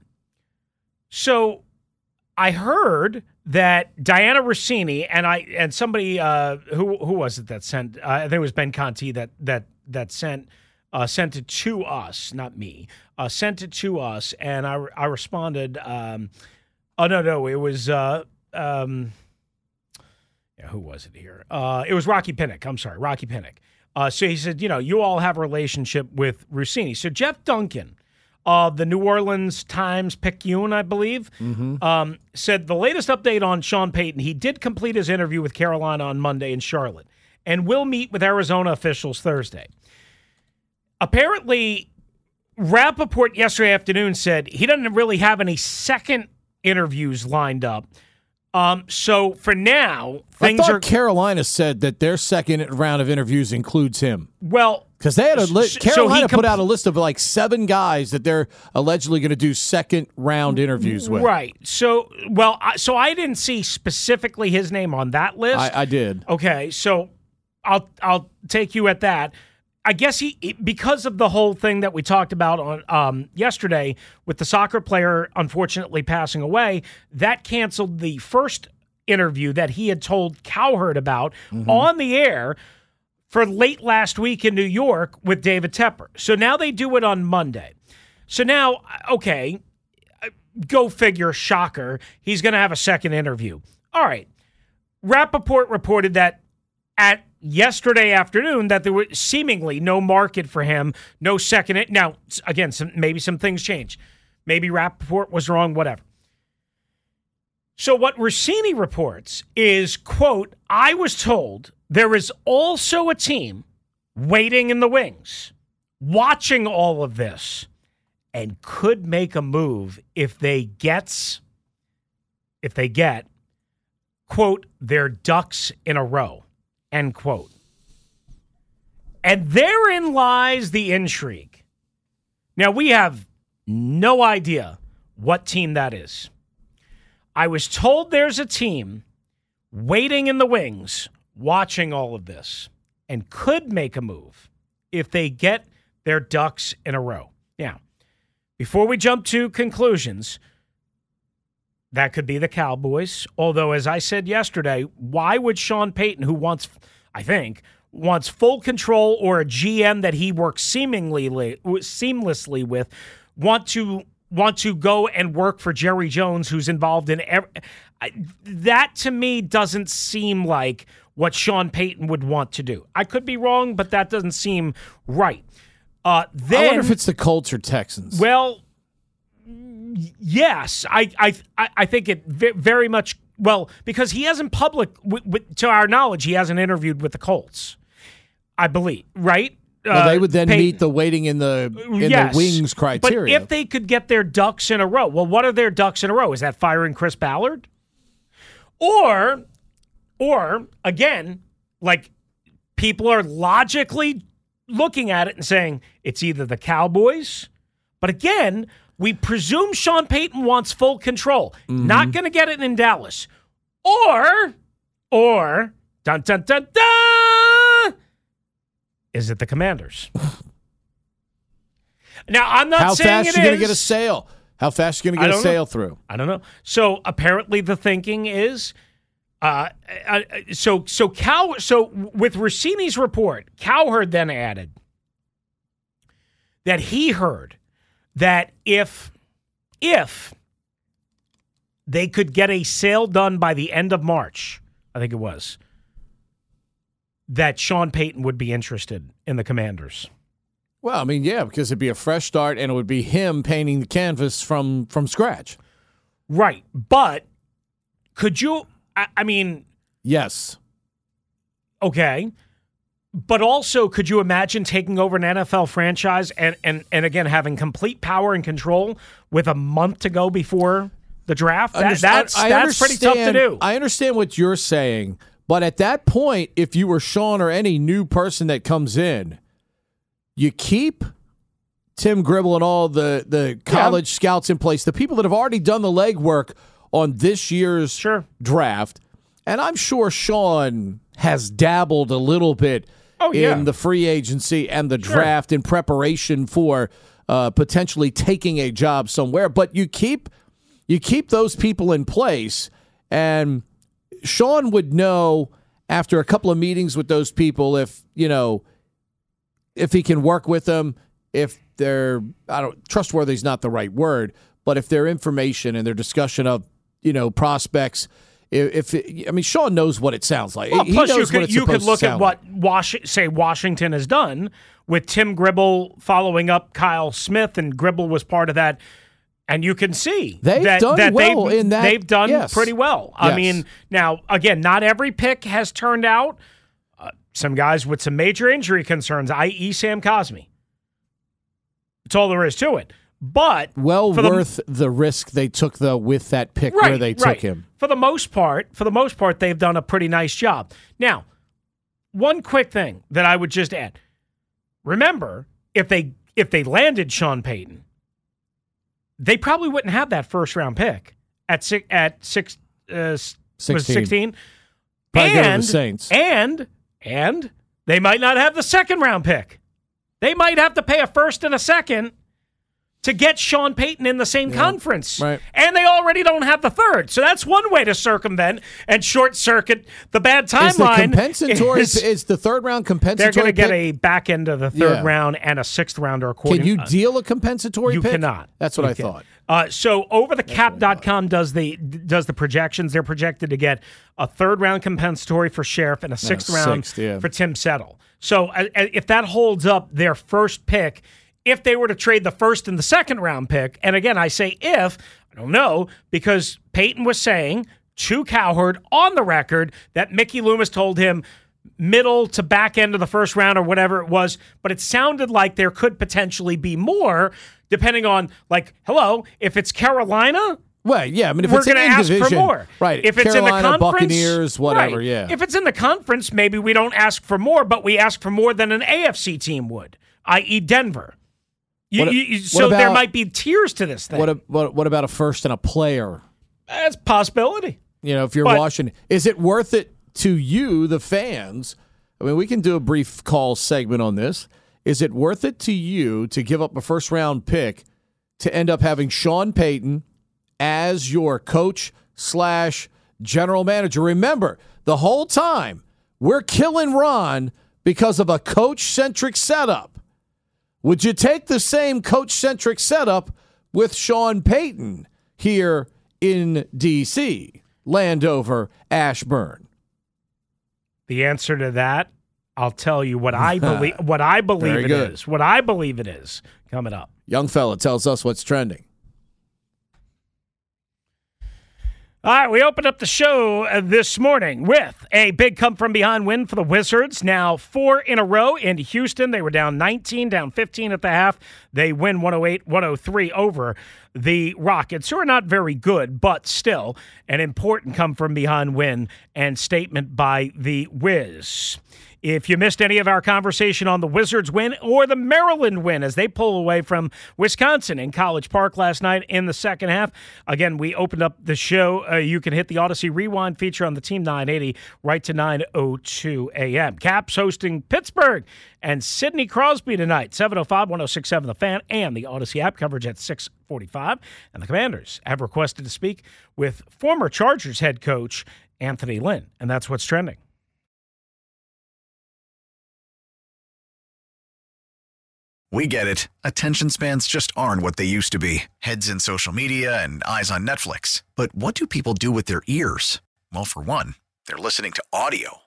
[1.09, 1.63] so
[2.37, 7.63] I heard that Dianna Russini and I and somebody uh, who who was it that
[7.63, 7.97] sent?
[7.97, 10.49] Uh, I think it was Ben Conti that that that sent
[10.93, 12.87] uh, sent it to us, not me.
[13.17, 15.77] Uh, sent it to us, and I I responded.
[15.83, 16.29] Um,
[16.97, 17.89] oh no no, it was.
[17.89, 19.13] Uh, um,
[20.59, 21.45] yeah, who was it here?
[21.49, 22.65] Uh, it was Rocky Pinnock.
[22.65, 23.59] I'm sorry, Rocky Pinnock.
[23.95, 26.97] Uh, so he said, you know, you all have a relationship with Russini.
[26.97, 27.95] So Jeff Duncan
[28.47, 31.29] of the New Orleans Times Picayune, I believe,
[31.81, 34.21] um, said the latest update on Sean Payton.
[34.21, 37.07] He did complete his interview with Carolina on Monday in Charlotte
[37.45, 39.67] and will meet with Arizona officials Thursday.
[41.01, 41.89] Apparently,
[42.57, 46.29] Rapoport yesterday afternoon said he doesn't really have any second
[46.63, 47.85] interviews lined up.
[48.53, 53.09] Um, so for now, things I thought are Carolina said that their second round of
[53.09, 54.29] interviews includes him.
[54.41, 54.86] well.
[54.97, 58.09] Because they had a li- so Carolina put out a list of like seven guys
[58.11, 61.21] that they're allegedly going to do second round interviews with.
[61.21, 61.55] Right.
[61.63, 65.59] So, well, I, so I didn't see specifically his name on that list.
[65.59, 66.25] I, I did.
[66.27, 67.09] Okay, so
[67.63, 69.33] I'll I'll take you at that.
[69.85, 73.29] I guess he he- because of the whole thing that we talked about on um,
[73.35, 73.95] yesterday
[74.25, 76.81] with the soccer player unfortunately passing away,
[77.11, 78.67] that canceled the first
[79.05, 81.33] interview that he had told Cowherd about
[81.67, 82.57] on the air
[83.27, 86.07] for late last week in New York with David Tepper.
[86.15, 87.73] So now they do it on Monday.
[88.27, 89.61] So now, okay,
[90.67, 93.59] go figure, shocker, he's going to have a second interview.
[93.93, 94.27] All right.
[95.01, 96.41] Rapoport reported that
[96.97, 101.85] at yesterday afternoon that there was seemingly no market for him, no second.
[101.89, 102.15] Now,
[102.45, 103.99] again, some, maybe some things change.
[104.45, 106.01] Maybe Rapoport was wrong, whatever.
[107.77, 113.63] So what Russini reports is, quote, I was told there is also a team
[114.15, 115.53] waiting in the wings,
[116.01, 117.67] watching all of this,
[118.33, 121.41] and could make a move if they gets
[122.61, 123.27] if they get,
[124.27, 126.43] quote, their ducks in a row,
[126.91, 127.51] end quote.
[129.23, 131.63] And therein lies the intrigue.
[132.55, 133.27] Now we have
[133.65, 134.79] no idea
[135.15, 136.29] what team that is.
[137.37, 139.03] I was told there's a team
[139.71, 142.67] waiting in the wings, watching all of this,
[143.07, 144.49] and could make a move
[144.91, 145.67] if they get
[146.03, 147.29] their ducks in a row.
[147.59, 147.81] Now,
[148.57, 150.39] before we jump to conclusions,
[151.91, 153.27] that could be the Cowboys.
[153.37, 156.67] Although, as I said yesterday, why would Sean Payton, who wants,
[157.13, 157.61] I think,
[157.91, 162.89] wants full control or a GM that he works seemingly seamlessly with,
[163.35, 167.49] want to want to go and work for Jerry Jones, who's involved in every,
[168.43, 172.85] that to me doesn't seem like what Sean Payton would want to do.
[172.95, 174.73] I could be wrong, but that doesn't seem
[175.07, 175.43] right.
[176.05, 178.19] Uh, then, I wonder if it's the Colts or Texans.
[178.19, 178.61] Well,
[179.45, 181.11] yes, I
[181.57, 184.89] I I think it very much well because he hasn't public
[185.55, 187.77] to our knowledge he hasn't interviewed with the Colts.
[188.57, 189.57] I believe, right?
[189.93, 190.65] Well, they would then Payton.
[190.65, 193.35] meet the waiting in the in yes, the wings criteria.
[193.35, 196.03] But if they could get their ducks in a row, well, what are their ducks
[196.03, 196.33] in a row?
[196.33, 197.67] Is that firing Chris Ballard?
[198.79, 199.43] Or,
[200.19, 201.41] or again,
[201.81, 202.11] like
[202.75, 204.23] people are logically
[204.67, 207.49] looking at it and saying it's either the Cowboys,
[207.99, 208.67] but again,
[208.97, 211.53] we presume Sean Payton wants full control.
[211.67, 211.87] Mm-hmm.
[211.87, 213.27] Not going to get it in Dallas,
[213.83, 214.53] or,
[215.11, 215.73] or
[216.03, 217.56] dun dun dun dun
[219.17, 220.11] is it the Commanders?
[222.29, 224.27] now, I'm not How saying fast you going to get a sale?
[224.57, 225.65] How fast you going to get a sale know.
[225.65, 225.97] through?
[226.07, 226.41] I don't know.
[226.63, 228.73] So apparently, the thinking is,
[229.41, 229.69] uh,
[230.07, 231.55] uh, so so Cow.
[231.57, 234.71] So with Russini's report, Cowherd then added
[236.65, 237.57] that he heard
[238.15, 239.11] that if
[239.81, 240.33] if
[241.87, 244.61] they could get a sale done by the end of March,
[244.93, 245.57] I think it was,
[247.29, 250.09] that Sean Payton would be interested in the Commanders.
[250.81, 253.43] Well, I mean, yeah, because it'd be a fresh start, and it would be him
[253.43, 255.57] painting the canvas from from scratch.
[256.29, 257.25] Right, but
[258.13, 258.67] could you?
[258.95, 259.65] I, I mean,
[260.03, 260.57] yes.
[261.81, 262.31] Okay,
[263.13, 267.55] but also, could you imagine taking over an NFL franchise and and and again having
[267.55, 268.97] complete power and control
[269.31, 270.91] with a month to go before
[271.25, 271.73] the draft?
[271.73, 273.57] That, that's I that's pretty tough to do.
[273.59, 275.17] I understand what you're saying,
[275.47, 279.39] but at that point, if you were Sean or any new person that comes in,
[280.35, 281.05] you keep
[281.95, 284.15] Tim Gribble and all the, the college yeah.
[284.15, 286.51] scouts in place, the people that have already done the legwork
[286.91, 288.25] on this year's sure.
[288.41, 288.99] draft.
[289.45, 292.85] And I'm sure Sean has dabbled a little bit
[293.21, 293.53] oh, yeah.
[293.53, 295.15] in the free agency and the sure.
[295.15, 296.89] draft in preparation for
[297.29, 299.47] uh, potentially taking a job somewhere.
[299.47, 300.29] But you keep
[300.87, 302.69] you keep those people in place
[303.09, 303.63] and–
[304.23, 305.51] Sean would know
[305.89, 308.63] after a couple of meetings with those people if, you know,
[309.75, 310.95] if he can work with them,
[311.33, 314.33] if they're, I don't, trustworthy is not the right word,
[314.65, 316.63] but if their information and their discussion of,
[317.01, 318.07] you know, prospects,
[318.49, 320.71] if, if I mean Sean knows what it sounds like.
[320.71, 324.07] Well, he plus knows you could, you could look at what Wash, say Washington has
[324.07, 324.49] done
[324.87, 328.79] with Tim Gribble following up Kyle Smith, and Gribble was part of that
[329.47, 331.83] and you can see they've that, done that well they've, in that.
[331.83, 332.53] They've done yes.
[332.53, 333.13] pretty well.
[333.15, 336.37] I mean, now again, not every pick has turned out.
[336.99, 340.47] Uh, some guys with some major injury concerns, i.e., Sam Cosmi.
[342.05, 342.91] That's all there is to it.
[343.19, 347.13] But well worth the, the, risk they took though with that pick right, where they
[347.15, 347.41] took right.
[347.41, 347.65] him.
[347.77, 350.71] For the most part, for the most part, they've done a pretty nice job.
[350.99, 351.25] Now,
[352.11, 353.99] one quick thing that I would just add:
[354.83, 357.83] remember, if they if they landed Sean Payton
[359.19, 361.15] they probably wouldn't have that first round pick
[361.49, 362.57] at six at six
[362.91, 363.17] uh,
[363.57, 363.93] 16.
[363.93, 364.35] 16.
[365.13, 366.11] and, Saints.
[366.11, 366.67] And
[367.01, 367.51] and
[367.85, 369.59] they might not have the second round pick.
[370.19, 372.11] They might have to pay a first and a second
[373.07, 375.19] to get Sean Payton in the same conference.
[375.19, 375.39] right.
[375.53, 377.09] And they already don't have the third.
[377.09, 380.95] So that's one way to circumvent and short circuit the bad Is the timeline.
[380.97, 383.31] compensatory is- is, the third round compensatory?
[383.31, 385.01] they're going to get a back end of the third Yeah.
[385.03, 388.11] round and a sixth rounder according Can you uh, deal a compensatory you pick?
[388.11, 388.49] cannot.
[388.59, 389.25] That's what You I can- thought.
[389.49, 392.93] Uh, so overthecap.com does the does the projections.
[392.93, 393.81] They're projected to get
[394.17, 397.19] a third round compensatory for Scherff and a sixth round sixth, yeah.
[397.19, 397.99] for Tim Settle.
[398.19, 401.01] So uh, uh, if that holds up their first pick,
[401.47, 404.27] if they were to trade the first and the second round pick, and again I
[404.27, 404.97] say if,
[405.31, 407.65] I don't know because Payton was saying
[407.97, 411.23] to Cowherd on the record that Mickey Loomis told him
[411.77, 415.29] middle to back end of the first round or whatever it was, but it sounded
[415.29, 417.31] like there could potentially be more
[417.69, 421.75] depending on like, hello, if it's Carolina, Well, yeah, I mean, if we're it's going
[421.75, 422.67] to ask for in-division- more.
[422.79, 423.03] right?
[423.03, 425.05] If it's Carolina, in the conference, Buccaneers, whatever, right.
[425.05, 425.27] yeah.
[425.29, 428.31] If it's in the conference, maybe we don't ask for more, but we ask for
[428.31, 431.15] more than an AFC team would, i.e., Denver.
[431.89, 434.19] You, What you- so there might be tiers to this thing.
[434.19, 436.21] What, a, what what about a first and a player?
[436.67, 437.79] That's a possibility.
[438.01, 441.75] You know, if you're But- Washington, is it worth it to you, the fans?
[442.19, 444.47] I mean, we can do a brief call segment on this.
[444.85, 447.83] Is it worth it to you to give up a first round pick
[448.39, 450.03] to end up having Sean Payton
[450.59, 452.89] as your coach slash
[453.21, 454.01] general manager?
[454.01, 455.83] Remember, the whole time
[456.19, 457.51] we're killing Ron
[457.83, 459.99] because of a coach centric setup.
[460.87, 463.35] Would you take the same coach centric setup
[463.73, 465.89] with Sean Payton here
[466.21, 469.67] in D.C., Landover, Ashburn?
[471.07, 472.09] The answer to that,
[472.55, 473.95] I'll tell you what I believe.
[473.99, 475.11] What I believe it good.
[475.11, 475.27] is.
[475.27, 477.11] What I believe it is coming up.
[477.25, 478.85] Young fella tells us what's trending.
[482.27, 485.93] All right, we opened up the show uh, this morning with a big come from
[485.93, 487.23] behind win for the Wizards.
[487.23, 489.31] Now, four in a row in Houston.
[489.31, 491.39] They were down 19, down 15 at the half.
[491.71, 493.77] They win 108 103 over
[494.13, 496.95] the Rockets, who are not very good, but still
[497.27, 501.77] an important come from behind win and statement by the Wiz.
[502.23, 506.03] If you missed any of our conversation on the Wizards win or the Maryland win
[506.03, 510.11] as they pull away from Wisconsin in College Park last night in the second half,
[510.47, 512.03] again, we opened up the show.
[512.11, 516.47] Uh, you can hit the Audacy Rewind feature on the Team 980 right to 9.02
[516.55, 516.97] a.m.
[516.97, 518.43] Caps hosting Pittsburgh
[518.81, 524.19] and Sidney Crosby tonight, 705 1067 The Fan and the Audacy app coverage at 645.
[524.53, 526.23] And the Commanders have requested to speak
[526.55, 528.45] with former Chargers head coach
[528.79, 529.47] Anthony Lynn.
[529.59, 530.37] And that's what's trending.
[535.69, 536.29] We get it.
[536.45, 540.49] Attention spans just aren't what they used to be heads in social media and eyes
[540.49, 541.23] on Netflix.
[541.35, 543.21] But what do people do with their ears?
[543.53, 544.15] Well, for one,
[544.47, 545.66] they're listening to audio.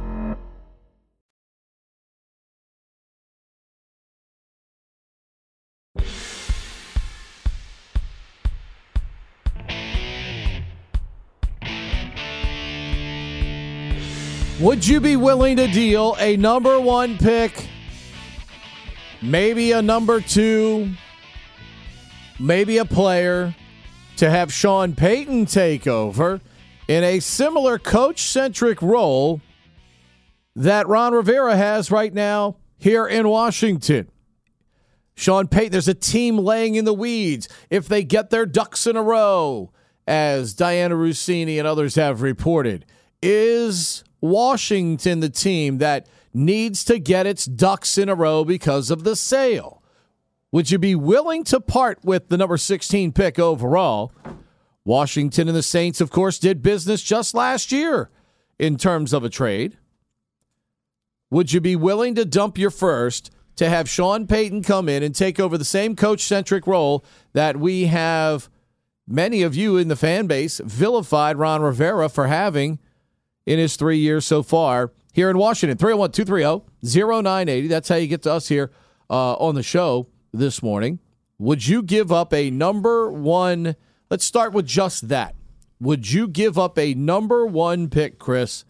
[14.61, 17.67] Would you be willing to deal a number one pick,
[19.19, 20.91] maybe a number two,
[22.39, 23.55] maybe a player
[24.17, 26.41] to have Sean Payton take over
[26.87, 29.41] in a similar coach centric role
[30.55, 34.11] that Ron Rivera has right now here in Washington?
[35.15, 37.49] Sean Payton, there's a team laying in the weeds.
[37.71, 39.71] If they get their ducks in a row,
[40.05, 42.85] as Dianna Russini and others have reported,
[43.23, 49.03] is Washington the team that needs to get its ducks in a row because of
[49.03, 49.81] the sale?
[50.51, 54.11] Would you be willing to part with the number 16 pick overall?
[54.83, 58.09] Washington and the Saints, of course, did business just last year
[58.57, 59.77] in terms of a trade.
[61.29, 65.15] Would you be willing to dump your first to have Sean Payton come in and
[65.15, 68.49] take over the same coach centric role that we have
[69.07, 72.79] many of you in the fan base vilified Ron Rivera for having
[73.51, 75.77] in his three years so far here in Washington?
[75.77, 77.67] 301 230 0980.
[77.67, 78.71] That's how you get to us here
[79.09, 80.99] uh, on the show this morning.
[81.37, 83.75] Would you give up a number one?
[84.09, 85.35] Let's start with just that.
[85.81, 88.63] Would you give up a number one pick, Chris,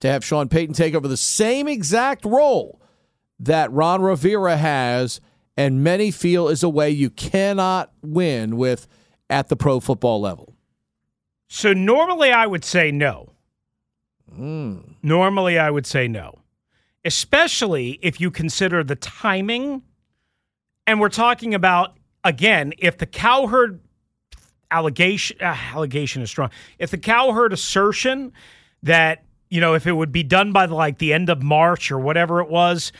[0.00, 2.80] to have Sean Payton take over the same exact role
[3.40, 5.20] that Ron Rivera has,
[5.56, 8.86] and many feel is a way you cannot win with
[9.30, 10.54] at the pro football level?
[11.48, 13.32] So normally I would say no.
[14.38, 14.78] Hmm.
[15.02, 16.38] Normally I would say no.
[17.04, 19.82] especially if you consider the timing.
[20.86, 23.80] And we're talking about, again, if the Cowherd
[24.70, 28.32] allegation, uh, allegation is strong, if the Cowherd assertion
[28.82, 31.90] that, you know, if it would be done by the, like the end of March
[31.90, 32.92] or whatever it was,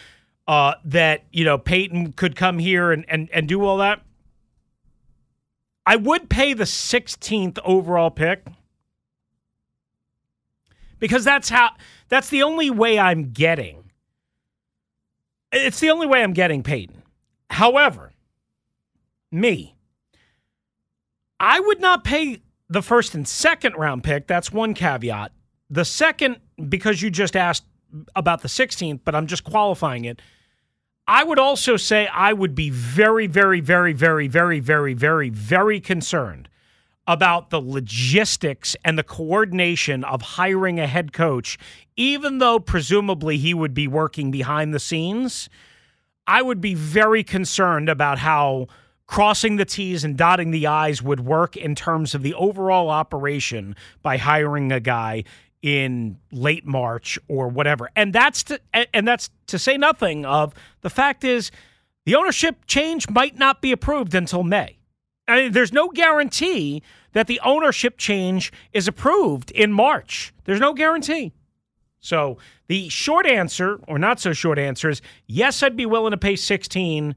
[0.46, 4.00] uh, that, you know, Payton could come here and, and, and do all that.
[5.84, 8.44] I would pay the 16th overall pick
[10.98, 11.70] because that's how
[12.08, 13.90] that's the only way I'm getting.
[15.52, 17.02] It's the only way I'm getting Payton.
[17.50, 18.12] However,
[19.32, 19.74] me,
[21.40, 24.26] I would not pay the first and second round pick.
[24.26, 25.32] That's one caveat.
[25.70, 27.64] The second, because you just asked
[28.14, 30.20] about the 16th, but I'm just qualifying it.
[31.06, 35.80] I would also say I would be very, very, very, very, very, very, very, very
[35.80, 36.48] concerned
[37.08, 41.58] about the logistics and the coordination of hiring a head coach,
[41.96, 45.48] even though presumably he would be working behind the scenes.
[46.26, 48.66] I would be very concerned about how
[49.06, 53.74] crossing the T's and dotting the I's would work in terms of the overall operation
[54.02, 55.24] by hiring a guy
[55.62, 57.90] in late March or whatever.
[57.96, 58.60] And that's to
[58.92, 60.52] and that's to say nothing of
[60.82, 61.50] the fact is
[62.04, 64.77] the ownership change might not be approved until May.
[65.28, 70.32] I mean, there's no guarantee that the ownership change is approved in March.
[70.44, 71.32] There's no guarantee.
[72.00, 76.16] So the short answer, or not so short answer, is yes, I'd be willing to
[76.16, 77.14] pay 16.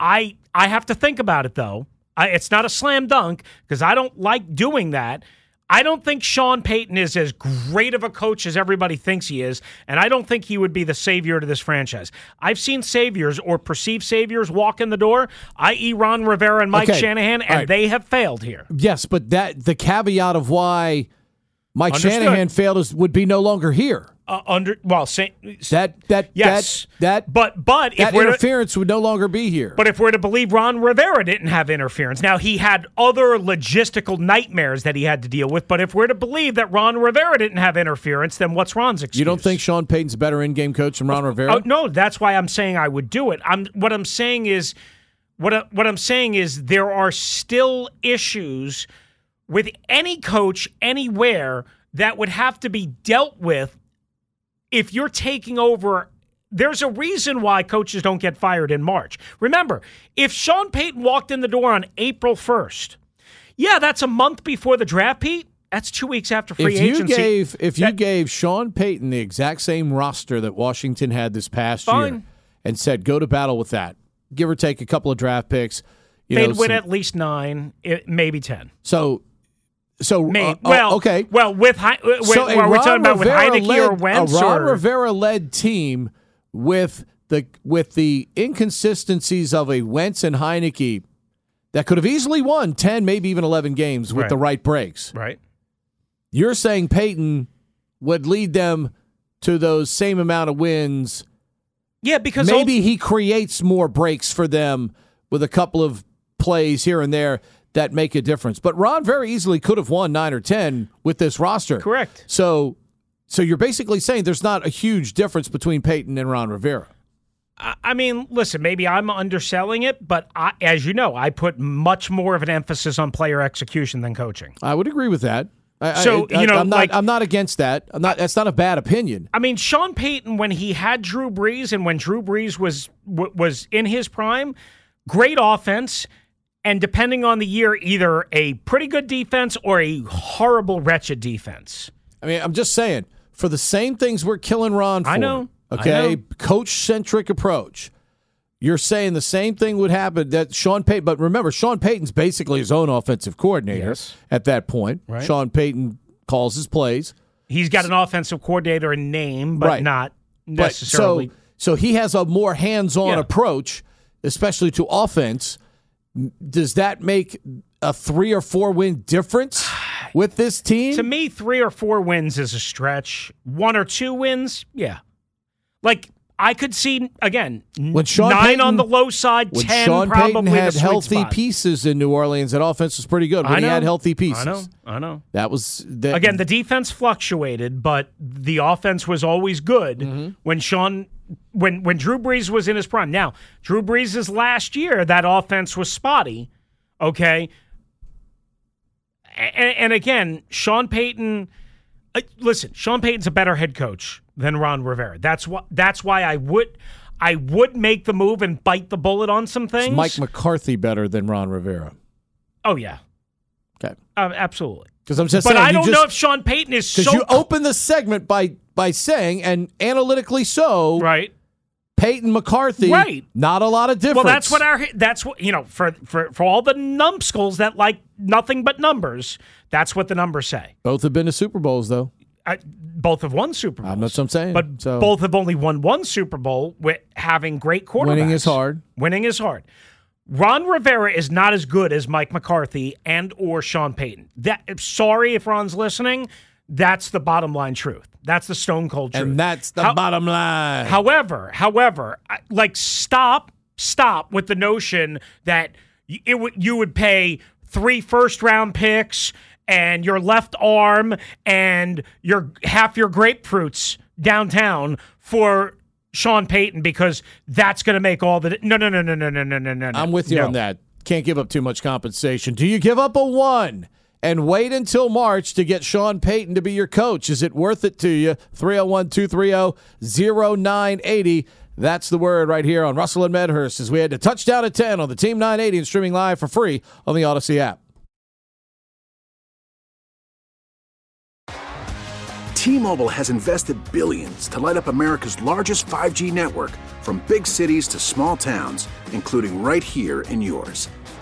[0.00, 1.86] I I have to think about it though.
[2.16, 5.24] I, it's not a slam dunk because I don't like doing that.
[5.70, 9.42] I don't think Sean Payton is as great of a coach as everybody thinks he
[9.42, 12.10] is, and I don't think he would be the savior to this franchise.
[12.40, 16.88] I've seen saviors or perceived saviors walk in the door, i.e., Ron Rivera and Mike
[16.88, 16.98] Okay.
[16.98, 17.68] Shanahan, and right.
[17.68, 18.66] they have failed here.
[18.74, 21.08] Yes, but that the caveat of why
[21.78, 22.22] Mike Understood.
[22.24, 24.08] Shanahan failed would be no longer here.
[24.26, 25.32] Uh, under well, say,
[25.70, 26.86] That that Yes.
[26.98, 29.72] that that but but if that we're to- interference would no longer be here.
[29.76, 34.18] But if we're to believe Ron Rivera didn't have interference, now he had other logistical
[34.18, 35.66] nightmares that he had to deal with.
[35.68, 39.18] But if we're to believe that Ron Rivera didn't have interference, then what's Ron's excuse?
[39.20, 41.54] you don't think Sean Payton's a better in-game coach than Ron Rivera?
[41.54, 43.40] Oh, no, that's why I'm saying I would do it.
[43.46, 44.74] I'm what I'm saying is
[45.38, 48.86] what I, what I'm saying is there are still issues
[49.48, 53.78] with any coach anywhere that would have to be dealt with
[54.70, 56.10] if you're taking over.
[56.50, 59.18] There's a reason why coaches don't get fired in March.
[59.40, 59.82] Remember,
[60.16, 62.96] if Sean Payton walked in the door on April 1st,
[63.56, 65.46] yeah, that's a month before the draft, Pete.
[65.70, 67.14] That's two weeks after free if you agency.
[67.16, 71.86] gave if you gave Sean Payton the exact same roster that Washington had this past
[71.86, 72.22] year
[72.64, 73.96] and said go to battle with that,
[74.34, 75.82] give or take a couple of draft picks,
[76.26, 77.74] you they'd know, win some- at least nine,
[78.06, 78.70] maybe ten.
[78.82, 79.20] so
[80.00, 81.26] so uh, oh, well, okay.
[81.30, 84.32] Well, with Hei- wait, so are we talking about with Rivera Heinicke led, or Wentz?
[84.32, 86.10] a Ron or- Rivera led team
[86.52, 91.02] with the with the inconsistencies of a Wentz and Heinicke
[91.72, 94.28] that could have easily won ten, maybe even eleven games with Right.
[94.30, 95.12] the right breaks.
[95.14, 95.38] right?
[96.30, 97.48] You're saying Payton
[98.00, 98.90] would lead them
[99.40, 101.24] to those same amount of wins.
[102.02, 104.92] Yeah, because maybe he creates more breaks for them
[105.30, 106.04] with a couple of
[106.38, 107.40] plays here and there
[107.78, 108.58] that make a difference.
[108.58, 111.78] But Ron very easily could have won nine or ten with this roster.
[111.78, 112.24] Correct.
[112.26, 112.76] So,
[113.28, 116.88] so you're basically saying there's not a huge difference between Payton and Ron Rivera.
[117.82, 122.08] I mean, listen, maybe I'm underselling it, but I, as you know, I put much
[122.08, 124.54] more of an emphasis on player execution than coaching.
[124.62, 125.48] I would agree with that.
[125.80, 126.76] I, I- So, I, you know, I'm not.
[126.76, 127.88] like- I'm not against that.
[127.92, 128.16] I'm not.
[128.18, 129.28] That's not a bad opinion.
[129.34, 133.66] I mean, Sean Payton, when he had Drew Brees and when Drew Brees was was
[133.72, 134.54] in his prime,
[135.08, 136.06] great offense,
[136.68, 141.90] and depending on the year, either a pretty good defense or a horrible, wretched defense.
[142.22, 145.10] I mean, I'm just saying for the same things we're killing Ron for.
[145.10, 145.48] I know.
[145.72, 147.90] Okay, coach centric approach.
[148.60, 152.58] You're saying the same thing would happen that Sean Payton, but remember, Sean Payton's basically
[152.58, 154.14] his own offensive coordinator Yes.
[154.30, 155.00] at that point.
[155.08, 155.22] Right.
[155.22, 157.14] Sean Payton calls his plays.
[157.48, 159.82] He's got an offensive coordinator in name, but Right.
[159.82, 160.12] not
[160.46, 161.28] But necessarily.
[161.28, 163.20] so, so he has a more hands-on Yeah.
[163.20, 163.82] approach,
[164.24, 165.56] especially to offense.
[166.50, 167.40] Does that make
[167.82, 169.68] a three or four win difference
[170.14, 170.96] with this team?
[170.96, 173.30] To me, three or four wins is a stretch.
[173.44, 174.98] One or two wins, yeah.
[175.82, 176.08] Like
[176.40, 180.08] I could see again When Sean nine Payton- on the low side, when ten Sean
[180.08, 181.32] probably Payton had healthy spot.
[181.32, 183.44] pieces in New Orleans, that offense was pretty good.
[183.44, 184.62] When I he had healthy pieces, I know.
[184.86, 185.22] I know.
[185.32, 190.28] that was that, Again, the defense fluctuated, but the offense was always good Mm-hmm.
[190.42, 191.06] when Sean
[191.52, 193.10] when when Drew Brees was in his prime.
[193.10, 196.50] Now, Drew Brees' last year, that offense was spotty.
[197.00, 197.48] Okay.
[199.36, 201.48] And, and again, Sean Payton,
[202.14, 205.18] uh, listen, Sean Payton's a better head coach than Ron Rivera.
[205.18, 205.62] That's why.
[205.70, 206.76] That's why I would,
[207.20, 209.96] I would make the move and bite the bullet on some Is things.
[209.96, 211.94] Mike McCarthy better than Ron Rivera?
[212.64, 212.98] oh yeah,
[213.82, 213.94] Okay.
[214.16, 214.88] uh, absolutely.
[215.04, 215.64] Because I'm just but saying.
[215.64, 218.56] I don't just- know if Sean Payton is Because so you open the segment by
[218.78, 221.34] by saying, and analytically so, right.
[221.96, 223.24] Payton McCarthy, Right.
[223.34, 224.24] Not a lot of difference.
[224.24, 227.74] Well, that's what our that's what you know for for for all the numbskulls that
[227.76, 229.36] like nothing but numbers.
[229.70, 230.76] That's what the numbers say.
[230.84, 232.12] both have been to Super Bowls though.
[232.46, 233.98] I, both have won Super Bowls.
[233.98, 234.52] That's what I'm saying.
[234.54, 238.06] but so both have only won one Super Bowl with having great quarterbacks.
[238.06, 238.82] winning is hard.
[238.96, 239.64] Winning is hard.
[240.28, 244.28] Ron Rivera is not as good as Mike McCarthy and or Sean Payton.
[244.36, 246.28] That sorry if Ron's listening.
[246.68, 248.08] That's the bottom line truth.
[248.24, 249.22] That's the stone cold truth.
[249.22, 250.86] And that's the How- bottom line.
[250.86, 252.18] However, however,
[252.50, 255.72] like stop, stop with the notion that
[256.08, 259.32] it would you would pay three first round picks
[259.66, 261.14] and your left arm
[261.44, 265.74] and your half your grapefruits downtown for
[266.12, 269.42] Sean Payton because that's going to make all the no no no no no no
[269.42, 269.90] no no no.
[269.94, 270.46] I'm with you no.
[270.46, 270.78] on that.
[271.04, 272.54] Can't give up too much compensation.
[272.54, 273.88] Do you give up a one
[274.22, 277.30] and wait until March to get Sean Payton to be your coach?
[277.30, 278.34] Is it worth it to you?
[278.52, 279.78] 301 230
[280.62, 281.46] 0980.
[281.76, 284.74] That's the word right here on Russell and Medhurst as we head to touchdown at
[284.74, 287.80] 10 on the Team 980 and streaming live for free on the Audacy app.
[292.54, 298.00] T-Mobile has invested billions to light up America's largest 5G network from big cities to
[298.00, 300.88] small towns, including right here in yours.